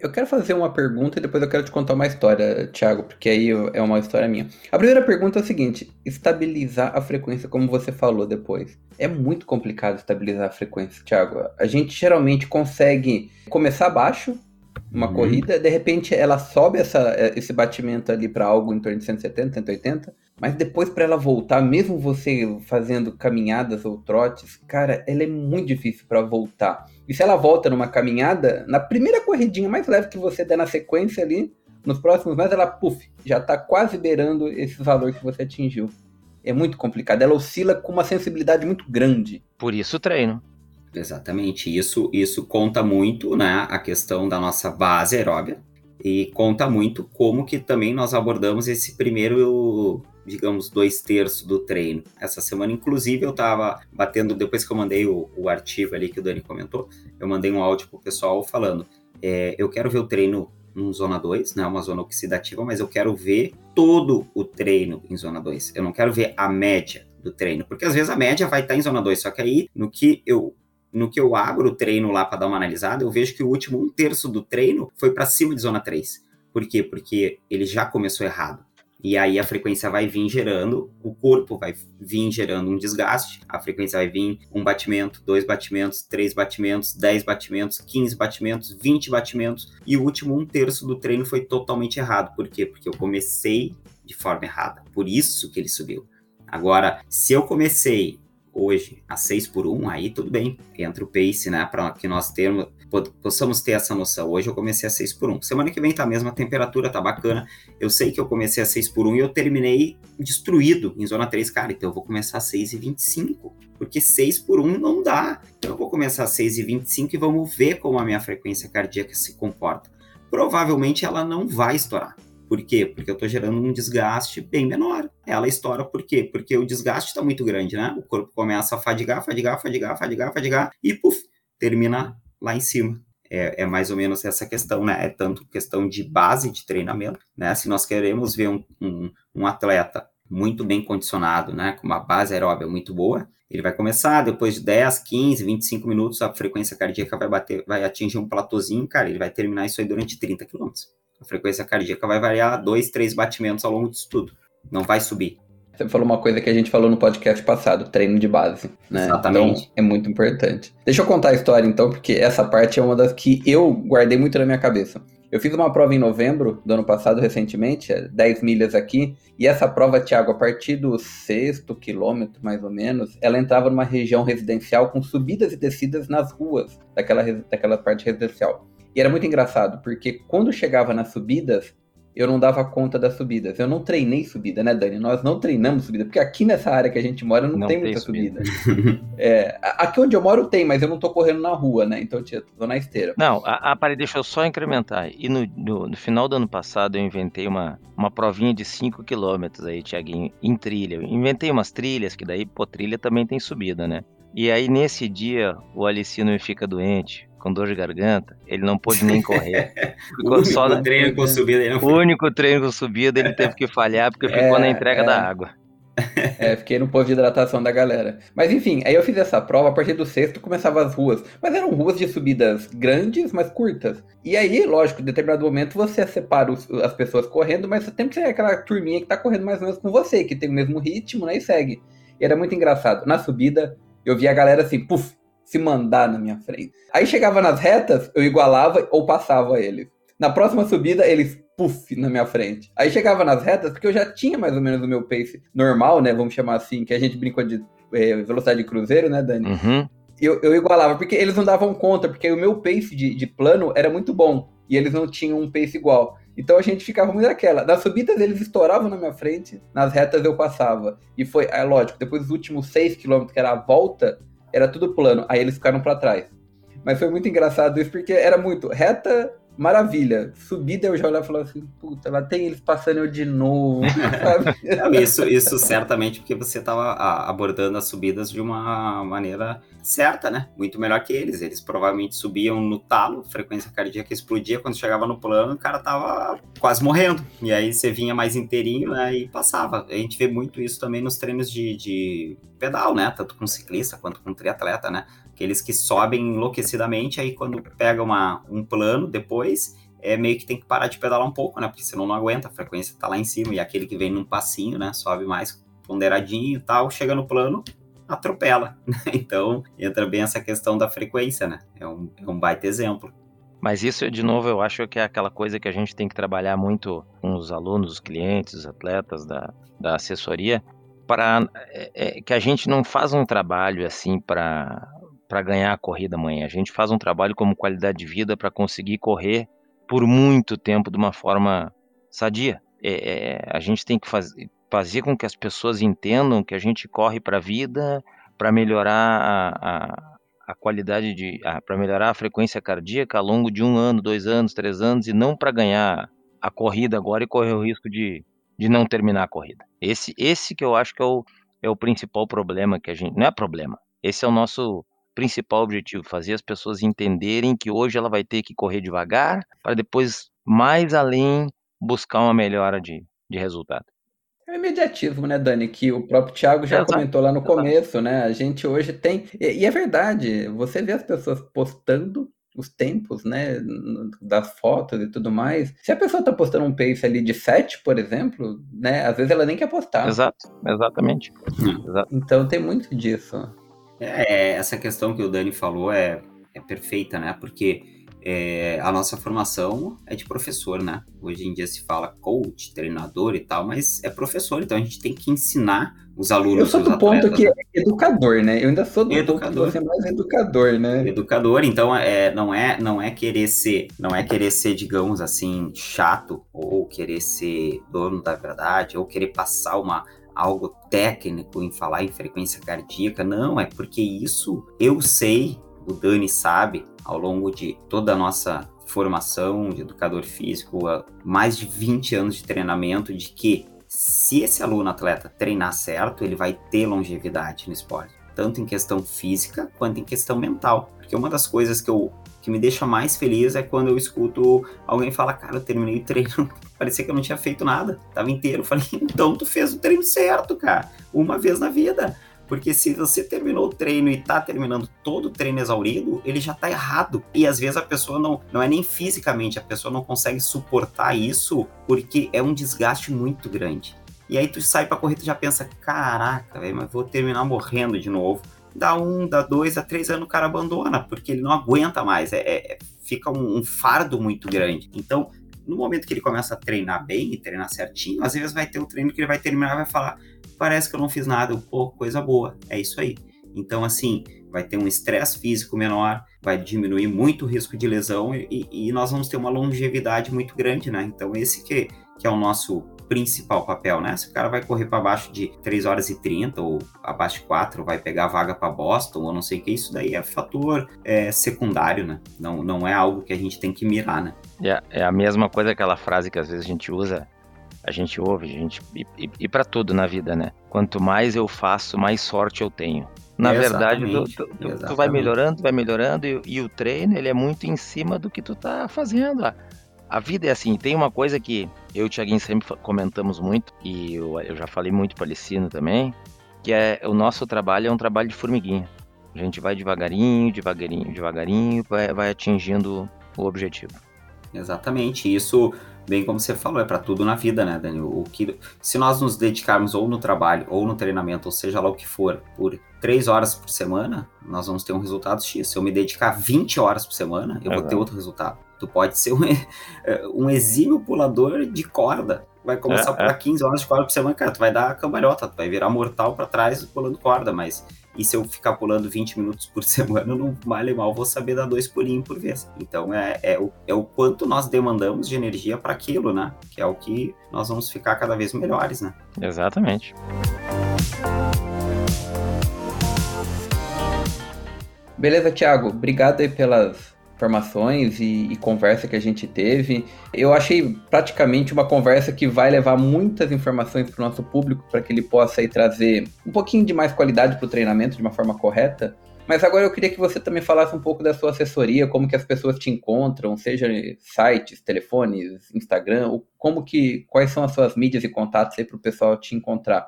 [0.00, 3.28] Eu quero fazer uma pergunta e depois eu quero te contar uma história, Thiago, porque
[3.28, 4.48] aí é uma história minha.
[4.72, 8.78] A primeira pergunta é a seguinte: estabilizar a frequência, como você falou depois.
[8.98, 11.44] É muito complicado estabilizar a frequência, Thiago.
[11.58, 14.38] A gente geralmente consegue começar baixo,
[14.92, 15.14] uma uhum.
[15.14, 19.54] corrida, de repente ela sobe essa, esse batimento ali para algo em torno de 170,
[19.54, 25.26] 180, mas depois para ela voltar, mesmo você fazendo caminhadas ou trotes, cara, ela é
[25.26, 26.86] muito difícil para voltar.
[27.06, 30.66] E se ela volta numa caminhada, na primeira corridinha mais leve que você der na
[30.66, 31.52] sequência ali,
[31.84, 35.90] nos próximos meses ela, puf, já está quase beirando esse valor que você atingiu.
[36.42, 37.20] É muito complicado.
[37.20, 39.42] Ela oscila com uma sensibilidade muito grande.
[39.58, 40.42] Por isso treino.
[40.94, 41.74] Exatamente.
[41.74, 43.66] Isso, isso conta muito, né?
[43.70, 45.60] A questão da nossa base aeróbia.
[46.02, 52.02] E conta muito como que também nós abordamos esse primeiro digamos, dois terços do treino.
[52.20, 56.20] Essa semana, inclusive, eu estava batendo, depois que eu mandei o, o, artigo ali que
[56.20, 56.88] o Dani comentou,
[57.18, 58.86] eu mandei um áudio pro pessoal falando,
[59.22, 62.86] é, eu quero ver o treino em zona 2, né, uma zona oxidativa, mas eu
[62.86, 65.74] quero ver todo o treino em zona 2.
[65.74, 68.74] Eu não quero ver a média do treino, porque às vezes a média vai estar
[68.74, 70.54] tá em zona 2, só que aí no que eu
[70.92, 73.48] no que eu abro o treino lá para dar uma analisada, eu vejo que o
[73.48, 76.24] último um terço do treino foi para cima de zona 3.
[76.52, 76.82] Por quê?
[76.82, 78.64] Porque ele já começou errado.
[79.02, 83.58] E aí a frequência vai vir gerando, o corpo vai vir gerando um desgaste, a
[83.58, 89.72] frequência vai vir um batimento, dois batimentos, três batimentos, dez batimentos, quinze batimentos, vinte batimentos,
[89.86, 92.34] e o último um terço do treino foi totalmente errado.
[92.36, 92.66] Por quê?
[92.66, 93.74] Porque eu comecei
[94.04, 94.82] de forma errada.
[94.92, 96.06] Por isso que ele subiu.
[96.46, 98.18] Agora, se eu comecei
[98.52, 102.30] hoje a 6 por 1, aí tudo bem, entra o pace, né, para que nós
[102.30, 102.66] termos,
[103.22, 104.30] possamos ter essa noção.
[104.30, 105.42] Hoje eu comecei a 6 por 1.
[105.42, 107.46] Semana que vem tá a mesma temperatura, tá bacana.
[107.78, 111.26] Eu sei que eu comecei a 6 por 1 e eu terminei destruído em zona
[111.26, 115.02] 3, cara, então eu vou começar a 6 e 25, porque 6 por 1 não
[115.02, 115.40] dá.
[115.58, 118.68] Então eu vou começar a 6 e 25 e vamos ver como a minha frequência
[118.68, 119.90] cardíaca se comporta.
[120.30, 122.16] Provavelmente ela não vai estourar.
[122.50, 122.84] Por quê?
[122.84, 125.08] Porque eu estou gerando um desgaste bem menor.
[125.24, 126.24] Ela estoura por quê?
[126.24, 127.94] Porque o desgaste está muito grande, né?
[127.96, 131.16] O corpo começa a fadigar, fadigar, fadigar, fadigar, fadigar e puf,
[131.60, 133.00] termina lá em cima.
[133.30, 135.06] É, é, mais ou menos essa questão, né?
[135.06, 137.54] É tanto questão de base de treinamento, né?
[137.54, 141.76] Se nós queremos ver um, um, um atleta muito bem condicionado, né?
[141.80, 146.20] Com uma base aeróbica muito boa, ele vai começar, depois de 10, 15, 25 minutos,
[146.20, 149.86] a frequência cardíaca vai bater, vai atingir um platôzinho, cara, ele vai terminar isso aí
[149.86, 150.88] durante 30 quilômetros.
[151.20, 154.32] A frequência cardíaca vai variar dois, três batimentos ao longo disso tudo.
[154.70, 155.38] Não vai subir.
[155.76, 159.04] Você falou uma coisa que a gente falou no podcast passado, treino de base, né?
[159.04, 159.62] Exatamente.
[159.62, 160.74] Então, é muito importante.
[160.84, 164.18] Deixa eu contar a história então, porque essa parte é uma das que eu guardei
[164.18, 165.00] muito na minha cabeça.
[165.30, 169.46] Eu fiz uma prova em novembro do ano passado, recentemente, 10 é milhas aqui, e
[169.46, 174.24] essa prova, Thiago, a partir do sexto quilômetro, mais ou menos, ela entrava numa região
[174.24, 178.66] residencial com subidas e descidas nas ruas daquela, daquela parte residencial.
[178.94, 181.74] E era muito engraçado, porque quando chegava nas subidas,
[182.14, 183.58] eu não dava conta das subidas.
[183.58, 184.98] Eu não treinei subida, né, Dani?
[184.98, 187.76] Nós não treinamos subida, porque aqui nessa área que a gente mora não, não tem,
[187.76, 188.44] tem, muita subida.
[188.44, 189.00] subida.
[189.16, 192.00] é, aqui onde eu moro tem, mas eu não tô correndo na rua, né?
[192.00, 193.14] Então eu tô na esteira.
[193.16, 195.10] Não, a, a pare, deixa eu só incrementar.
[195.16, 199.04] E no, no, no, final do ano passado eu inventei uma, uma provinha de 5
[199.04, 200.96] km aí, Tiaguinho, em trilha.
[200.96, 204.02] Eu inventei umas trilhas, que daí, pô, trilha também tem subida, né?
[204.34, 209.04] E aí nesse dia o Alicino fica doente com dor de garganta, ele não pôde
[209.04, 209.72] nem correr.
[210.22, 210.80] o único só na...
[210.80, 211.64] treino com subida.
[211.64, 214.68] Ele não o único treino com subida ele teve que falhar porque ficou é, na
[214.68, 215.04] entrega é.
[215.04, 215.50] da água.
[216.38, 218.18] É, fiquei no posto de hidratação da galera.
[218.34, 221.22] Mas enfim, aí eu fiz essa prova, a partir do sexto começava as ruas.
[221.42, 224.02] Mas eram ruas de subidas grandes, mas curtas.
[224.24, 228.08] E aí, lógico, em determinado momento você separa os, as pessoas correndo, mas você tem
[228.08, 230.52] que ser aquela turminha que tá correndo mais ou menos com você, que tem o
[230.52, 231.36] mesmo ritmo, né?
[231.36, 231.82] E segue.
[232.18, 233.06] E era muito engraçado.
[233.06, 235.14] Na subida, eu via a galera assim, puf,
[235.50, 236.70] se mandar na minha frente.
[236.94, 239.88] Aí chegava nas retas, eu igualava ou passava eles.
[240.16, 242.70] Na próxima subida, eles puff na minha frente.
[242.76, 246.00] Aí chegava nas retas, porque eu já tinha mais ou menos o meu pace normal,
[246.00, 246.14] né?
[246.14, 247.60] Vamos chamar assim, que a gente brincou de
[247.92, 249.48] é, velocidade de cruzeiro, né, Dani?
[249.48, 249.88] Uhum.
[250.20, 253.72] Eu, eu igualava, porque eles não davam conta, porque o meu pace de, de plano
[253.74, 254.52] era muito bom.
[254.68, 256.16] E eles não tinham um pace igual.
[256.36, 257.64] Então a gente ficava muito naquela.
[257.64, 260.96] Nas subidas eles estouravam na minha frente, nas retas eu passava.
[261.18, 264.20] E foi, é lógico, depois dos últimos 6 km, que era a volta,
[264.52, 265.24] era tudo plano.
[265.28, 266.26] Aí eles ficaram para trás.
[266.84, 270.32] Mas foi muito engraçado isso, porque era muito reta, maravilha.
[270.36, 273.82] Subida eu já olhava e falava assim, puta, lá tem eles passando eu de novo.
[275.00, 276.92] isso, isso certamente porque você estava
[277.28, 280.48] abordando as subidas de uma maneira certa, né?
[280.56, 281.42] Muito melhor que eles.
[281.42, 286.38] Eles provavelmente subiam no talo, frequência cardíaca explodia, quando chegava no plano, o cara tava
[286.58, 287.24] quase morrendo.
[287.42, 289.86] E aí você vinha mais inteirinho né, e passava.
[289.88, 293.12] A gente vê muito isso também nos treinos de, de pedal, né?
[293.16, 295.06] Tanto com ciclista quanto com triatleta, né?
[295.40, 300.60] Aqueles que sobem enlouquecidamente, aí quando pega uma, um plano depois, é meio que tem
[300.60, 301.66] que parar de pedalar um pouco, né?
[301.66, 304.22] Porque senão não aguenta, a frequência tá lá em cima, e aquele que vem num
[304.22, 304.92] passinho, né?
[304.92, 307.64] Sobe mais ponderadinho e tal, chega no plano,
[308.06, 308.76] atropela.
[308.86, 308.96] Né?
[309.14, 311.60] Então, entra bem essa questão da frequência, né?
[311.74, 313.10] É um, é um baita exemplo.
[313.62, 316.14] Mas isso, de novo, eu acho que é aquela coisa que a gente tem que
[316.14, 320.62] trabalhar muito com os alunos, os clientes, os atletas da, da assessoria,
[321.06, 324.86] para é, é, que a gente não faz um trabalho assim para
[325.30, 326.44] para ganhar a corrida amanhã.
[326.44, 329.48] A gente faz um trabalho como qualidade de vida para conseguir correr
[329.88, 331.72] por muito tempo de uma forma
[332.10, 332.60] sadia.
[332.82, 334.34] É, é, a gente tem que faz,
[334.68, 338.02] fazer com que as pessoas entendam que a gente corre para a vida,
[338.36, 340.16] para melhorar a, a,
[340.48, 341.38] a, qualidade de.
[341.64, 345.12] para melhorar a frequência cardíaca ao longo de um ano, dois anos, três anos, e
[345.12, 346.10] não para ganhar
[346.42, 348.24] a corrida agora e correr o risco de,
[348.58, 349.64] de não terminar a corrida.
[349.80, 351.24] Esse, esse que eu acho que é o,
[351.62, 353.16] é o principal problema que a gente.
[353.16, 353.78] Não é problema.
[354.02, 354.84] Esse é o nosso
[355.14, 359.74] principal objetivo, fazer as pessoas entenderem que hoje ela vai ter que correr devagar para
[359.74, 361.48] depois, mais além,
[361.80, 363.84] buscar uma melhora de, de resultado.
[364.48, 365.68] É o imediatismo, né, Dani?
[365.68, 366.92] Que o próprio Thiago já Exato.
[366.92, 368.24] comentou lá no começo, né?
[368.24, 369.24] A gente hoje tem.
[369.40, 373.60] E, é verdade, você vê as pessoas postando os tempos, né,
[374.20, 375.72] das fotos e tudo mais.
[375.82, 379.30] Se a pessoa tá postando um pace ali de 7, por exemplo, né, às vezes
[379.30, 380.08] ela nem quer postar.
[380.08, 381.32] Exato, exatamente.
[381.60, 381.84] Hum.
[381.88, 382.08] Exato.
[382.12, 383.36] Então tem muito disso.
[384.00, 386.22] É, essa questão que o Dani falou é,
[386.54, 391.02] é perfeita, né, porque é, a nossa formação é de professor, né?
[391.22, 395.00] Hoje em dia se fala coach, treinador e tal, mas é professor, então a gente
[395.00, 396.58] tem que ensinar os alunos.
[396.60, 398.62] Eu sou do ponto que é educador, né?
[398.62, 399.64] Eu ainda sou do educador.
[399.64, 401.08] ponto que você é mais educador, né?
[401.08, 405.72] Educador, então é, não é não é querer ser, não é querer ser, digamos assim,
[405.74, 410.04] chato ou querer ser dono da verdade ou querer passar uma
[410.34, 416.28] algo técnico em falar em frequência cardíaca, não, é porque isso eu sei o Dani
[416.28, 420.80] sabe, ao longo de toda a nossa formação de educador físico,
[421.24, 426.36] mais de 20 anos de treinamento, de que se esse aluno atleta treinar certo, ele
[426.36, 430.90] vai ter longevidade no esporte, tanto em questão física quanto em questão mental.
[430.96, 434.64] Porque uma das coisas que eu que me deixa mais feliz é quando eu escuto
[434.86, 438.30] alguém falar, cara, eu terminei o treino, parecia que eu não tinha feito nada, tava
[438.30, 438.62] inteiro.
[438.62, 442.16] Eu falei, então tu fez o treino certo, cara, uma vez na vida.
[442.50, 446.52] Porque se você terminou o treino e tá terminando todo o treino exaurido, ele já
[446.52, 447.22] tá errado.
[447.32, 451.16] E às vezes a pessoa não, não é nem fisicamente, a pessoa não consegue suportar
[451.16, 453.96] isso porque é um desgaste muito grande.
[454.28, 458.10] E aí tu sai pra correr e já pensa, caraca, mas vou terminar morrendo de
[458.10, 458.42] novo.
[458.74, 462.32] Dá um, dá dois, dá três anos o cara abandona, porque ele não aguenta mais.
[462.32, 464.88] É, é fica um, um fardo muito grande.
[464.94, 465.30] Então,
[465.66, 468.78] no momento que ele começa a treinar bem e treinar certinho, às vezes vai ter
[468.78, 470.18] um treino que ele vai terminar e vai falar:
[470.58, 473.16] parece que eu não fiz nada, pô, coisa boa, é isso aí.
[473.54, 478.34] Então, assim, vai ter um estresse físico menor, vai diminuir muito o risco de lesão
[478.34, 481.02] e, e, nós vamos ter uma longevidade muito grande, né?
[481.02, 484.16] Então, esse que, que é o nosso principal papel, né?
[484.16, 487.44] Se o cara vai correr para baixo de 3 horas e 30 ou abaixo de
[487.44, 490.88] 4, vai pegar vaga para Boston ou não sei o que, isso daí é fator
[491.04, 492.20] é, secundário, né?
[492.38, 494.32] Não, não é algo que a gente tem que mirar, né?
[494.62, 497.26] É, é a mesma coisa aquela frase que às vezes a gente usa
[497.82, 500.52] a gente ouve, a gente e, e, e para tudo na vida, né?
[500.68, 503.08] Quanto mais eu faço, mais sorte eu tenho.
[503.36, 507.32] Na verdade, tu, tu, tu, vai melhorando, vai melhorando e, e, o treino ele é
[507.32, 509.42] muito em cima do que tu tá fazendo.
[510.10, 510.76] A vida é assim.
[510.76, 514.66] Tem uma coisa que eu e o Thiaguinho sempre comentamos muito e eu, eu já
[514.66, 516.12] falei muito para Licino também,
[516.62, 518.88] que é o nosso trabalho é um trabalho de formiguinha.
[519.34, 523.08] A gente vai devagarinho, devagarinho, devagarinho, vai, vai atingindo
[523.38, 523.92] o objetivo.
[524.52, 525.32] Exatamente.
[525.32, 525.72] Isso
[526.08, 528.08] bem como você falou, é para tudo na vida, né, Daniel?
[528.08, 531.88] O que, se nós nos dedicarmos ou no trabalho, ou no treinamento, ou seja lá
[531.88, 535.68] o que for, por três horas por semana, nós vamos ter um resultado X.
[535.68, 538.58] Se eu me dedicar 20 horas por semana, eu vou ter outro resultado.
[538.80, 539.40] Tu pode ser um,
[540.34, 542.44] um exímio pulador de corda.
[542.64, 543.34] Vai começar é, a pular é.
[543.34, 545.88] 15 horas de corda por semana, cara, tu vai dar a cambalhota, tu vai virar
[545.88, 550.34] mortal para trás pulando corda, mas e se eu ficar pulando 20 minutos por semana,
[550.34, 552.70] não vale mal, vou saber dar dois pulinhos por vez.
[552.78, 556.52] Então é, é, o, é o quanto nós demandamos de energia para aquilo, né?
[556.70, 559.14] Que é o que nós vamos ficar cada vez melhores, né?
[559.40, 560.14] Exatamente.
[565.16, 565.88] Beleza, Thiago.
[565.88, 570.04] Obrigado aí pelas informações e, e, conversa que a gente teve.
[570.32, 575.00] Eu achei praticamente uma conversa que vai levar muitas informações para o nosso público para
[575.00, 578.30] que ele possa aí trazer um pouquinho de mais qualidade para o treinamento de uma
[578.30, 579.16] forma correta.
[579.48, 582.36] Mas agora eu queria que você também falasse um pouco da sua assessoria, como que
[582.36, 583.88] as pessoas te encontram, seja
[584.20, 589.00] sites, telefones, Instagram, como que, quais são as suas mídias e contatos aí para o
[589.00, 590.06] pessoal te encontrar.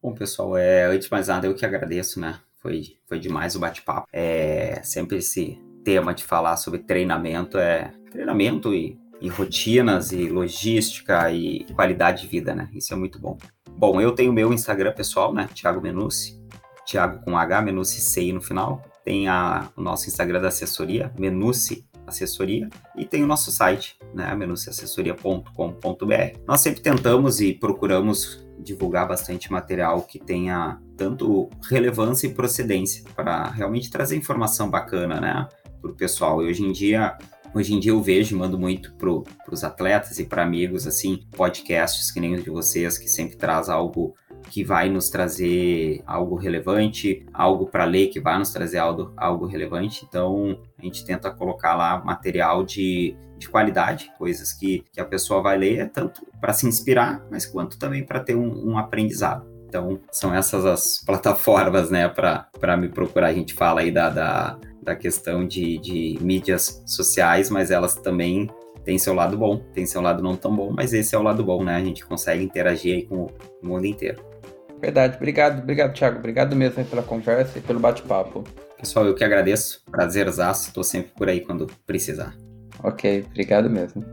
[0.00, 2.38] Bom, pessoal, é, antes de mais nada, eu que agradeço, né?
[2.58, 4.06] Foi, foi demais o bate-papo.
[4.12, 11.30] É sempre esse tema de falar sobre treinamento é treinamento e, e rotinas e logística
[11.30, 12.68] e qualidade de vida, né?
[12.72, 13.38] Isso é muito bom.
[13.70, 15.48] Bom, eu tenho meu Instagram pessoal, né?
[15.54, 16.44] Thiago Menucci.
[16.84, 18.82] Thiago com H, Menucci C no final.
[19.04, 24.34] Tem a, o nosso Instagram da assessoria, Menucci Assessoria, e tem o nosso site, né,
[24.34, 26.38] menuciassessoria.com.br.
[26.46, 33.50] Nós sempre tentamos e procuramos divulgar bastante material que tenha tanto relevância e procedência para
[33.50, 35.46] realmente trazer informação bacana, né?
[35.86, 36.42] Para o pessoal.
[36.42, 37.16] E hoje em dia,
[37.54, 42.10] hoje em dia eu vejo, mando muito para os atletas e para amigos, assim, podcasts
[42.10, 44.14] que nem os de vocês, que sempre traz algo
[44.50, 49.46] que vai nos trazer algo relevante, algo para ler que vai nos trazer algo, algo
[49.46, 50.04] relevante.
[50.08, 55.42] Então, a gente tenta colocar lá material de, de qualidade, coisas que, que a pessoa
[55.42, 59.56] vai ler, tanto para se inspirar, mas quanto também para ter um, um aprendizado.
[59.68, 63.28] Então, são essas as plataformas, né, para me procurar.
[63.28, 68.48] A gente fala aí da, da, da questão de, de mídias sociais, mas elas também
[68.84, 71.42] têm seu lado bom, tem seu lado não tão bom, mas esse é o lado
[71.44, 71.74] bom, né?
[71.74, 73.30] A gente consegue interagir aí com o
[73.66, 74.24] mundo inteiro.
[74.80, 76.18] Verdade, obrigado, obrigado, Thiago.
[76.18, 78.44] Obrigado mesmo pela conversa e pelo bate-papo.
[78.78, 79.82] Pessoal, eu que agradeço.
[79.90, 80.68] Prazerzaço.
[80.68, 82.36] Estou sempre por aí quando precisar.
[82.84, 84.04] Ok, obrigado mesmo.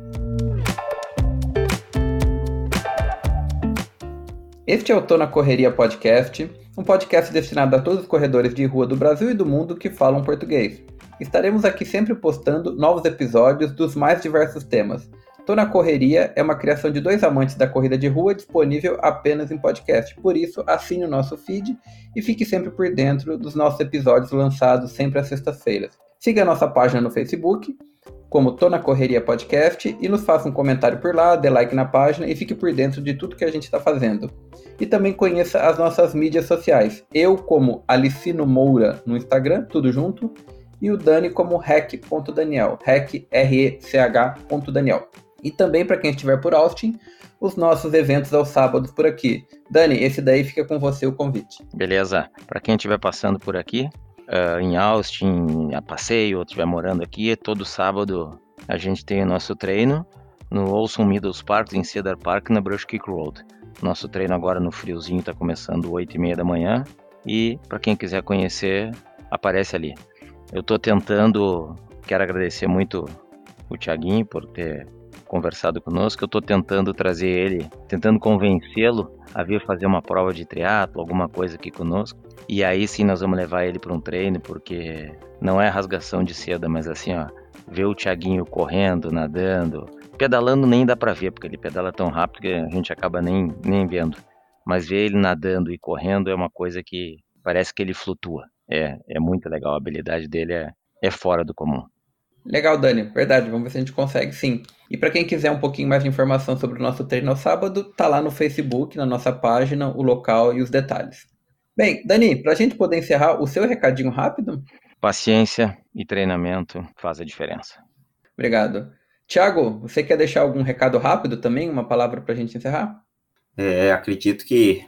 [4.66, 8.64] Este é o Tô na Correria Podcast, um podcast destinado a todos os corredores de
[8.64, 10.82] rua do Brasil e do mundo que falam português.
[11.20, 15.12] Estaremos aqui sempre postando novos episódios dos mais diversos temas.
[15.46, 19.52] Tô na Correria é uma criação de dois amantes da corrida de rua disponível apenas
[19.52, 20.16] em podcast.
[20.22, 21.78] Por isso, assine o nosso feed
[22.16, 26.00] e fique sempre por dentro dos nossos episódios lançados sempre às sextas-feiras.
[26.18, 27.76] Siga a nossa página no Facebook,
[28.34, 31.86] como Tô na Correria Podcast, e nos faça um comentário por lá, dê like na
[31.86, 34.28] página e fique por dentro de tudo que a gente está fazendo.
[34.80, 37.06] E também conheça as nossas mídias sociais.
[37.14, 40.34] Eu, como Alicino Moura no Instagram, tudo junto,
[40.82, 44.36] e o Dani como rec.daniel, rec, R-E-C-H.
[44.72, 45.08] Daniel.
[45.44, 46.98] E também, para quem estiver por Austin,
[47.40, 49.46] os nossos eventos aos sábados por aqui.
[49.70, 51.64] Dani, esse daí fica com você o convite.
[51.76, 52.28] Beleza.
[52.48, 53.88] Para quem estiver passando por aqui,
[54.34, 59.26] uh, em Austin, a passeio, ou estiver morando aqui, todo sábado a gente tem o
[59.26, 60.06] nosso treino
[60.50, 63.44] no Olson Meadows Park, em Cedar Park, na Brush Creek Road.
[63.82, 66.84] Nosso treino agora no friozinho está começando 8 e meia da manhã.
[67.26, 68.92] E para quem quiser conhecer,
[69.32, 69.96] aparece ali.
[70.52, 71.76] Eu estou tentando,
[72.06, 73.06] quero agradecer muito
[73.70, 74.88] o Thiaguinho por ter
[75.34, 80.46] conversado conosco, eu estou tentando trazer ele, tentando convencê-lo a vir fazer uma prova de
[80.46, 82.20] triatlo, alguma coisa aqui conosco.
[82.48, 85.12] E aí sim nós vamos levar ele para um treino, porque
[85.42, 87.26] não é rasgação de seda, mas assim, ó,
[87.68, 89.88] ver o Thiaguinho correndo, nadando,
[90.20, 93.52] pedalando nem dá para ver, porque ele pedala tão rápido que a gente acaba nem,
[93.66, 94.16] nem vendo.
[94.64, 98.46] Mas ver ele nadando e correndo é uma coisa que parece que ele flutua.
[98.70, 100.70] É, é muito legal, a habilidade dele é,
[101.02, 101.84] é fora do comum.
[102.46, 103.04] Legal, Dani.
[103.04, 104.64] Verdade, vamos ver se a gente consegue sim.
[104.90, 107.84] E para quem quiser um pouquinho mais de informação sobre o nosso treino ao sábado,
[107.84, 111.28] tá lá no Facebook, na nossa página, o local e os detalhes.
[111.76, 114.64] Bem, Dani, para a gente poder encerrar, o seu recadinho rápido?
[115.00, 117.82] Paciência e treinamento faz a diferença.
[118.38, 118.92] Obrigado.
[119.26, 123.02] Tiago, você quer deixar algum recado rápido também, uma palavra para a gente encerrar?
[123.56, 124.86] É, acredito que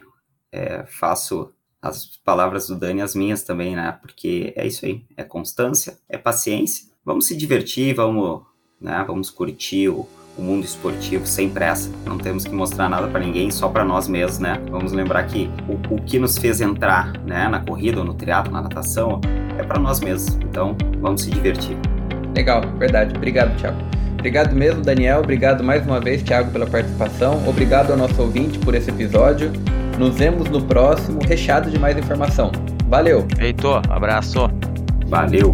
[0.52, 3.98] é, faço as palavras do Dani as minhas também, né?
[4.00, 8.40] Porque é isso aí, é constância, é paciência vamos se divertir, vamos,
[8.80, 11.88] né, vamos curtir o, o mundo esportivo sem pressa.
[12.04, 14.60] Não temos que mostrar nada para ninguém, só para nós mesmos, né?
[14.68, 18.52] Vamos lembrar que o, o que nos fez entrar, né, na corrida, ou no triatlo,
[18.52, 19.20] na natação,
[19.56, 20.34] é para nós mesmos.
[20.42, 21.76] Então, vamos se divertir.
[22.34, 23.14] Legal, verdade.
[23.16, 23.78] Obrigado, Thiago.
[24.14, 25.20] Obrigado mesmo, Daniel.
[25.20, 27.48] Obrigado mais uma vez, Thiago, pela participação.
[27.48, 29.52] Obrigado ao nosso ouvinte por esse episódio.
[29.98, 32.50] Nos vemos no próximo, recheado de mais informação.
[32.88, 33.26] Valeu.
[33.40, 34.50] Heitor, abraço.
[35.06, 35.52] Valeu.